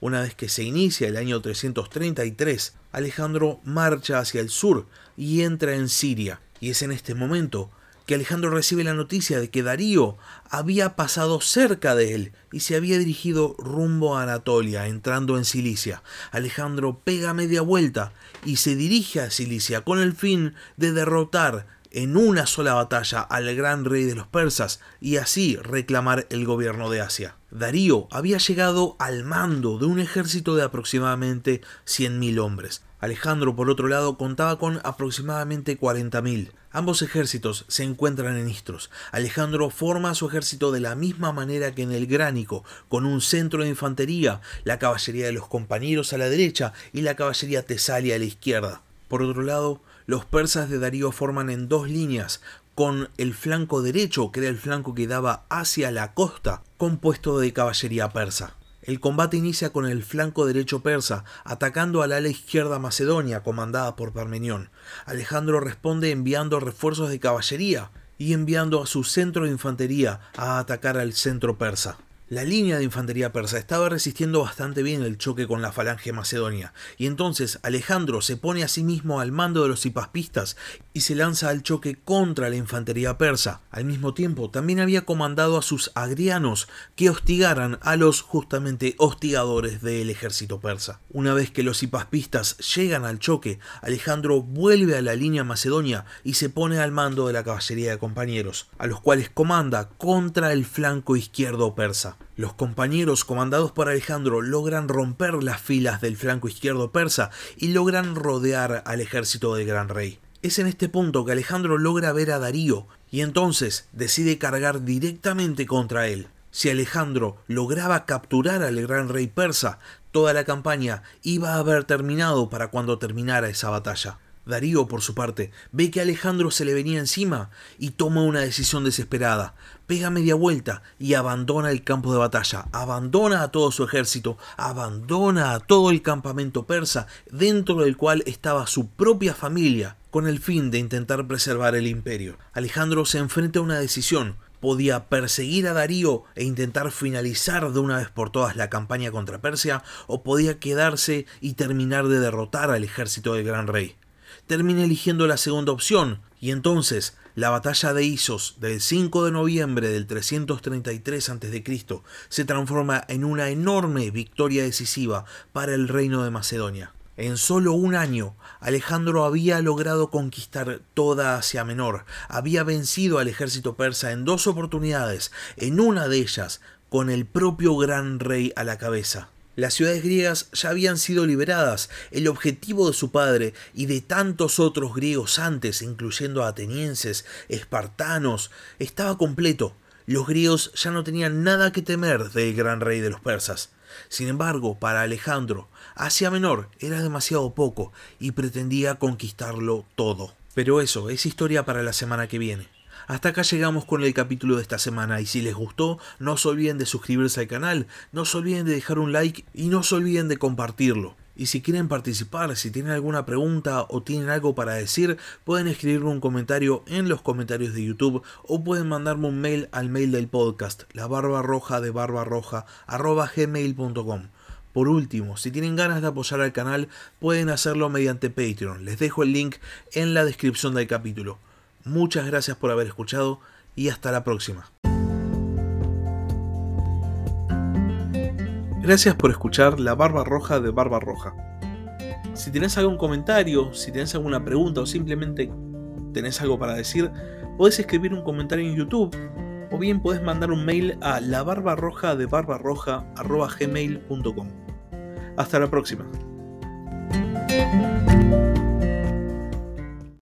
una 0.00 0.20
vez 0.20 0.34
que 0.34 0.48
se 0.48 0.62
inicia 0.62 1.08
el 1.08 1.16
año 1.16 1.40
333, 1.40 2.74
Alejandro 2.92 3.60
marcha 3.64 4.18
hacia 4.18 4.42
el 4.42 4.50
sur 4.50 4.86
y 5.16 5.40
entra 5.40 5.74
en 5.74 5.88
Siria. 5.88 6.40
Y 6.60 6.70
es 6.70 6.82
en 6.82 6.92
este 6.92 7.14
momento 7.14 7.70
que 8.06 8.14
Alejandro 8.14 8.50
recibe 8.50 8.84
la 8.84 8.92
noticia 8.92 9.40
de 9.40 9.48
que 9.48 9.62
Darío 9.62 10.18
había 10.50 10.96
pasado 10.96 11.40
cerca 11.40 11.94
de 11.94 12.14
él 12.14 12.32
y 12.52 12.60
se 12.60 12.76
había 12.76 12.98
dirigido 12.98 13.56
rumbo 13.58 14.16
a 14.16 14.24
Anatolia, 14.24 14.86
entrando 14.86 15.38
en 15.38 15.46
Cilicia. 15.46 16.02
Alejandro 16.30 17.00
pega 17.02 17.32
media 17.32 17.62
vuelta 17.62 18.12
y 18.44 18.56
se 18.56 18.76
dirige 18.76 19.20
a 19.20 19.30
Cilicia 19.30 19.80
con 19.80 19.98
el 19.98 20.12
fin 20.12 20.54
de 20.76 20.92
derrotar 20.92 21.66
en 21.94 22.16
una 22.16 22.46
sola 22.46 22.74
batalla 22.74 23.20
al 23.20 23.54
gran 23.54 23.84
rey 23.84 24.02
de 24.04 24.16
los 24.16 24.26
persas 24.26 24.80
y 25.00 25.16
así 25.16 25.56
reclamar 25.56 26.26
el 26.28 26.44
gobierno 26.44 26.90
de 26.90 27.00
Asia. 27.00 27.36
Darío 27.52 28.08
había 28.10 28.38
llegado 28.38 28.96
al 28.98 29.22
mando 29.22 29.78
de 29.78 29.86
un 29.86 30.00
ejército 30.00 30.56
de 30.56 30.64
aproximadamente 30.64 31.60
100.000 31.86 32.40
hombres. 32.40 32.82
Alejandro, 32.98 33.54
por 33.54 33.70
otro 33.70 33.86
lado, 33.86 34.18
contaba 34.18 34.58
con 34.58 34.80
aproximadamente 34.82 35.78
40.000. 35.78 36.50
Ambos 36.72 37.02
ejércitos 37.02 37.64
se 37.68 37.84
encuentran 37.84 38.36
en 38.38 38.48
Istros. 38.48 38.90
Alejandro 39.12 39.70
forma 39.70 40.16
su 40.16 40.26
ejército 40.26 40.72
de 40.72 40.80
la 40.80 40.96
misma 40.96 41.30
manera 41.30 41.76
que 41.76 41.82
en 41.82 41.92
el 41.92 42.08
Gránico, 42.08 42.64
con 42.88 43.06
un 43.06 43.20
centro 43.20 43.62
de 43.62 43.68
infantería, 43.68 44.40
la 44.64 44.80
caballería 44.80 45.26
de 45.26 45.32
los 45.32 45.46
compañeros 45.46 46.12
a 46.12 46.18
la 46.18 46.28
derecha 46.28 46.72
y 46.92 47.02
la 47.02 47.14
caballería 47.14 47.64
tesalia 47.64 48.16
a 48.16 48.18
la 48.18 48.24
izquierda. 48.24 48.82
Por 49.06 49.22
otro 49.22 49.42
lado, 49.42 49.80
los 50.06 50.24
persas 50.24 50.68
de 50.68 50.78
Darío 50.78 51.12
forman 51.12 51.50
en 51.50 51.68
dos 51.68 51.88
líneas, 51.88 52.40
con 52.74 53.08
el 53.18 53.34
flanco 53.34 53.82
derecho, 53.82 54.32
que 54.32 54.40
era 54.40 54.48
el 54.48 54.58
flanco 54.58 54.94
que 54.94 55.06
daba 55.06 55.44
hacia 55.48 55.90
la 55.90 56.12
costa, 56.12 56.62
compuesto 56.76 57.38
de 57.38 57.52
caballería 57.52 58.10
persa. 58.10 58.56
El 58.82 59.00
combate 59.00 59.38
inicia 59.38 59.70
con 59.70 59.86
el 59.86 60.02
flanco 60.02 60.44
derecho 60.44 60.82
persa, 60.82 61.24
atacando 61.44 62.02
al 62.02 62.12
ala 62.12 62.28
izquierda 62.28 62.78
macedonia, 62.78 63.42
comandada 63.42 63.96
por 63.96 64.12
Parmenión. 64.12 64.70
Alejandro 65.06 65.60
responde 65.60 66.10
enviando 66.10 66.60
refuerzos 66.60 67.08
de 67.08 67.18
caballería 67.18 67.90
y 68.18 68.34
enviando 68.34 68.82
a 68.82 68.86
su 68.86 69.04
centro 69.04 69.44
de 69.44 69.52
infantería 69.52 70.20
a 70.36 70.58
atacar 70.58 70.98
al 70.98 71.14
centro 71.14 71.56
persa. 71.56 71.96
La 72.30 72.42
línea 72.42 72.78
de 72.78 72.84
infantería 72.84 73.32
persa 73.32 73.58
estaba 73.58 73.90
resistiendo 73.90 74.40
bastante 74.40 74.82
bien 74.82 75.02
el 75.02 75.18
choque 75.18 75.46
con 75.46 75.60
la 75.60 75.72
falange 75.72 76.10
macedonia, 76.10 76.72
y 76.96 77.04
entonces 77.04 77.58
Alejandro 77.62 78.22
se 78.22 78.38
pone 78.38 78.64
a 78.64 78.68
sí 78.68 78.82
mismo 78.82 79.20
al 79.20 79.30
mando 79.30 79.62
de 79.62 79.68
los 79.68 79.84
hipaspistas 79.84 80.56
y 80.94 81.02
se 81.02 81.14
lanza 81.14 81.50
al 81.50 81.62
choque 81.62 81.96
contra 82.02 82.48
la 82.48 82.56
infantería 82.56 83.18
persa. 83.18 83.60
Al 83.70 83.84
mismo 83.84 84.14
tiempo, 84.14 84.48
también 84.48 84.80
había 84.80 85.04
comandado 85.04 85.58
a 85.58 85.62
sus 85.62 85.90
agrianos 85.94 86.66
que 86.96 87.10
hostigaran 87.10 87.78
a 87.82 87.96
los 87.96 88.22
justamente 88.22 88.94
hostigadores 88.96 89.82
del 89.82 90.08
ejército 90.08 90.60
persa. 90.60 91.00
Una 91.10 91.34
vez 91.34 91.50
que 91.50 91.62
los 91.62 91.82
hipaspistas 91.82 92.56
llegan 92.74 93.04
al 93.04 93.18
choque, 93.18 93.58
Alejandro 93.82 94.40
vuelve 94.40 94.96
a 94.96 95.02
la 95.02 95.14
línea 95.14 95.44
macedonia 95.44 96.06
y 96.24 96.34
se 96.34 96.48
pone 96.48 96.78
al 96.78 96.90
mando 96.90 97.26
de 97.26 97.34
la 97.34 97.44
caballería 97.44 97.90
de 97.90 97.98
compañeros, 97.98 98.68
a 98.78 98.86
los 98.86 99.02
cuales 99.02 99.28
comanda 99.28 99.90
contra 99.90 100.54
el 100.54 100.64
flanco 100.64 101.16
izquierdo 101.16 101.74
persa. 101.74 102.13
Los 102.36 102.54
compañeros 102.54 103.24
comandados 103.24 103.72
por 103.72 103.88
Alejandro 103.88 104.42
logran 104.42 104.88
romper 104.88 105.34
las 105.42 105.60
filas 105.60 106.00
del 106.00 106.16
flanco 106.16 106.48
izquierdo 106.48 106.90
persa 106.90 107.30
y 107.56 107.68
logran 107.68 108.14
rodear 108.14 108.82
al 108.86 109.00
ejército 109.00 109.54
del 109.54 109.66
gran 109.66 109.88
rey. 109.88 110.18
Es 110.42 110.58
en 110.58 110.66
este 110.66 110.88
punto 110.88 111.24
que 111.24 111.32
Alejandro 111.32 111.78
logra 111.78 112.12
ver 112.12 112.30
a 112.30 112.38
Darío 112.38 112.86
y 113.10 113.20
entonces 113.20 113.88
decide 113.92 114.38
cargar 114.38 114.84
directamente 114.84 115.66
contra 115.66 116.08
él. 116.08 116.28
Si 116.50 116.70
Alejandro 116.70 117.38
lograba 117.48 118.04
capturar 118.04 118.62
al 118.62 118.80
gran 118.82 119.08
rey 119.08 119.26
persa, 119.26 119.78
toda 120.10 120.32
la 120.32 120.44
campaña 120.44 121.02
iba 121.22 121.54
a 121.54 121.58
haber 121.58 121.84
terminado 121.84 122.50
para 122.50 122.68
cuando 122.68 122.98
terminara 122.98 123.48
esa 123.48 123.70
batalla. 123.70 124.18
Darío, 124.46 124.86
por 124.86 125.00
su 125.00 125.14
parte, 125.14 125.50
ve 125.72 125.90
que 125.90 126.00
Alejandro 126.00 126.50
se 126.50 126.64
le 126.64 126.74
venía 126.74 126.98
encima 126.98 127.50
y 127.78 127.90
toma 127.90 128.22
una 128.22 128.40
decisión 128.40 128.84
desesperada. 128.84 129.54
Pega 129.86 130.10
media 130.10 130.34
vuelta 130.34 130.82
y 130.98 131.14
abandona 131.14 131.70
el 131.70 131.82
campo 131.82 132.12
de 132.12 132.18
batalla, 132.18 132.66
abandona 132.72 133.42
a 133.42 133.48
todo 133.48 133.70
su 133.70 133.84
ejército, 133.84 134.38
abandona 134.56 135.52
a 135.52 135.60
todo 135.60 135.90
el 135.90 136.02
campamento 136.02 136.66
persa, 136.66 137.06
dentro 137.30 137.76
del 137.76 137.96
cual 137.96 138.22
estaba 138.26 138.66
su 138.66 138.88
propia 138.88 139.34
familia, 139.34 139.96
con 140.10 140.28
el 140.28 140.38
fin 140.38 140.70
de 140.70 140.78
intentar 140.78 141.26
preservar 141.26 141.74
el 141.74 141.86
imperio. 141.86 142.38
Alejandro 142.52 143.04
se 143.04 143.18
enfrenta 143.18 143.58
a 143.58 143.62
una 143.62 143.78
decisión. 143.78 144.36
Podía 144.60 145.08
perseguir 145.08 145.68
a 145.68 145.74
Darío 145.74 146.24
e 146.34 146.44
intentar 146.44 146.90
finalizar 146.90 147.70
de 147.72 147.80
una 147.80 147.98
vez 147.98 148.08
por 148.08 148.30
todas 148.30 148.56
la 148.56 148.70
campaña 148.70 149.10
contra 149.10 149.42
Persia, 149.42 149.82
o 150.06 150.22
podía 150.22 150.58
quedarse 150.58 151.26
y 151.40 151.54
terminar 151.54 152.08
de 152.08 152.20
derrotar 152.20 152.70
al 152.70 152.84
ejército 152.84 153.34
del 153.34 153.44
gran 153.44 153.66
rey 153.66 153.96
termina 154.46 154.84
eligiendo 154.84 155.26
la 155.26 155.36
segunda 155.36 155.72
opción, 155.72 156.20
y 156.40 156.50
entonces 156.50 157.16
la 157.34 157.50
batalla 157.50 157.92
de 157.92 158.04
Isos 158.04 158.56
del 158.60 158.80
5 158.80 159.24
de 159.24 159.32
noviembre 159.32 159.88
del 159.88 160.06
333 160.06 161.28
a.C. 161.30 162.00
se 162.28 162.44
transforma 162.44 163.04
en 163.08 163.24
una 163.24 163.50
enorme 163.50 164.10
victoria 164.10 164.62
decisiva 164.62 165.24
para 165.52 165.74
el 165.74 165.88
reino 165.88 166.22
de 166.22 166.30
Macedonia. 166.30 166.92
En 167.16 167.36
solo 167.36 167.72
un 167.72 167.94
año, 167.94 168.34
Alejandro 168.60 169.24
había 169.24 169.60
logrado 169.60 170.10
conquistar 170.10 170.80
toda 170.94 171.36
Asia 171.36 171.64
Menor, 171.64 172.04
había 172.28 172.64
vencido 172.64 173.18
al 173.18 173.28
ejército 173.28 173.76
persa 173.76 174.12
en 174.12 174.24
dos 174.24 174.46
oportunidades, 174.46 175.30
en 175.56 175.80
una 175.80 176.08
de 176.08 176.18
ellas 176.18 176.60
con 176.88 177.10
el 177.10 177.24
propio 177.26 177.76
gran 177.76 178.20
rey 178.20 178.52
a 178.56 178.64
la 178.64 178.78
cabeza. 178.78 179.28
Las 179.56 179.74
ciudades 179.74 180.02
griegas 180.02 180.48
ya 180.52 180.70
habían 180.70 180.98
sido 180.98 181.26
liberadas. 181.26 181.88
El 182.10 182.26
objetivo 182.26 182.88
de 182.88 182.94
su 182.94 183.12
padre 183.12 183.54
y 183.72 183.86
de 183.86 184.00
tantos 184.00 184.58
otros 184.58 184.94
griegos 184.94 185.38
antes, 185.38 185.80
incluyendo 185.82 186.44
atenienses, 186.44 187.24
espartanos, 187.48 188.50
estaba 188.78 189.16
completo. 189.16 189.76
Los 190.06 190.26
griegos 190.26 190.72
ya 190.74 190.90
no 190.90 191.04
tenían 191.04 191.44
nada 191.44 191.72
que 191.72 191.82
temer 191.82 192.30
del 192.30 192.54
gran 192.54 192.80
rey 192.80 193.00
de 193.00 193.10
los 193.10 193.20
persas. 193.20 193.70
Sin 194.08 194.28
embargo, 194.28 194.78
para 194.78 195.02
Alejandro, 195.02 195.68
Asia 195.94 196.30
Menor 196.30 196.68
era 196.80 197.00
demasiado 197.00 197.54
poco 197.54 197.92
y 198.18 198.32
pretendía 198.32 198.96
conquistarlo 198.96 199.86
todo. 199.94 200.34
Pero 200.54 200.80
eso 200.80 201.10
es 201.10 201.26
historia 201.26 201.64
para 201.64 201.82
la 201.82 201.92
semana 201.92 202.26
que 202.26 202.38
viene. 202.38 202.73
Hasta 203.06 203.30
acá 203.30 203.42
llegamos 203.42 203.84
con 203.84 204.02
el 204.02 204.14
capítulo 204.14 204.56
de 204.56 204.62
esta 204.62 204.78
semana 204.78 205.20
y 205.20 205.26
si 205.26 205.42
les 205.42 205.54
gustó 205.54 205.98
no 206.18 206.38
se 206.38 206.48
olviden 206.48 206.78
de 206.78 206.86
suscribirse 206.86 207.40
al 207.40 207.48
canal, 207.48 207.86
no 208.12 208.24
se 208.24 208.38
olviden 208.38 208.64
de 208.64 208.72
dejar 208.72 208.98
un 208.98 209.12
like 209.12 209.44
y 209.52 209.68
no 209.68 209.82
se 209.82 209.96
olviden 209.96 210.28
de 210.28 210.38
compartirlo. 210.38 211.14
Y 211.36 211.46
si 211.46 211.60
quieren 211.60 211.88
participar, 211.88 212.56
si 212.56 212.70
tienen 212.70 212.92
alguna 212.92 213.26
pregunta 213.26 213.84
o 213.90 214.02
tienen 214.02 214.30
algo 214.30 214.54
para 214.54 214.74
decir, 214.74 215.18
pueden 215.44 215.68
escribirme 215.68 216.08
un 216.08 216.20
comentario 216.20 216.82
en 216.86 217.10
los 217.10 217.20
comentarios 217.20 217.74
de 217.74 217.84
YouTube 217.84 218.22
o 218.44 218.64
pueden 218.64 218.88
mandarme 218.88 219.28
un 219.28 219.38
mail 219.38 219.68
al 219.72 219.90
mail 219.90 220.10
del 220.10 220.28
podcast, 220.28 220.84
la 220.94 221.06
barba 221.06 221.42
roja 221.42 221.82
de 221.82 221.90
barbarroja 221.90 222.64
gmail.com. 222.88 224.28
Por 224.72 224.88
último, 224.88 225.36
si 225.36 225.50
tienen 225.50 225.76
ganas 225.76 226.00
de 226.00 226.08
apoyar 226.08 226.40
al 226.40 226.52
canal, 226.52 226.88
pueden 227.18 227.50
hacerlo 227.50 227.90
mediante 227.90 228.30
Patreon. 228.30 228.86
Les 228.86 228.98
dejo 228.98 229.22
el 229.22 229.32
link 229.32 229.56
en 229.92 230.14
la 230.14 230.24
descripción 230.24 230.74
del 230.74 230.86
capítulo. 230.86 231.38
Muchas 231.84 232.26
gracias 232.26 232.56
por 232.56 232.70
haber 232.70 232.86
escuchado 232.86 233.40
y 233.76 233.90
hasta 233.90 234.10
la 234.10 234.24
próxima. 234.24 234.70
Gracias 238.80 239.14
por 239.14 239.30
escuchar 239.30 239.80
La 239.80 239.94
Barba 239.94 240.24
Roja 240.24 240.60
de 240.60 240.70
Barba 240.70 240.98
Roja. 240.98 241.34
Si 242.34 242.50
tenés 242.50 242.78
algún 242.78 242.96
comentario, 242.96 243.72
si 243.74 243.92
tenés 243.92 244.14
alguna 244.14 244.44
pregunta 244.44 244.80
o 244.80 244.86
simplemente 244.86 245.50
tenés 246.12 246.40
algo 246.40 246.58
para 246.58 246.74
decir, 246.74 247.10
podés 247.58 247.78
escribir 247.78 248.14
un 248.14 248.22
comentario 248.22 248.66
en 248.66 248.76
YouTube 248.76 249.14
o 249.70 249.78
bien 249.78 250.00
podés 250.00 250.22
mandar 250.22 250.50
un 250.50 250.64
mail 250.64 250.96
a 251.02 251.20
labarbarroja 251.20 252.16
de 252.16 252.26
Hasta 255.36 255.58
la 255.58 255.70
próxima. 255.70 256.06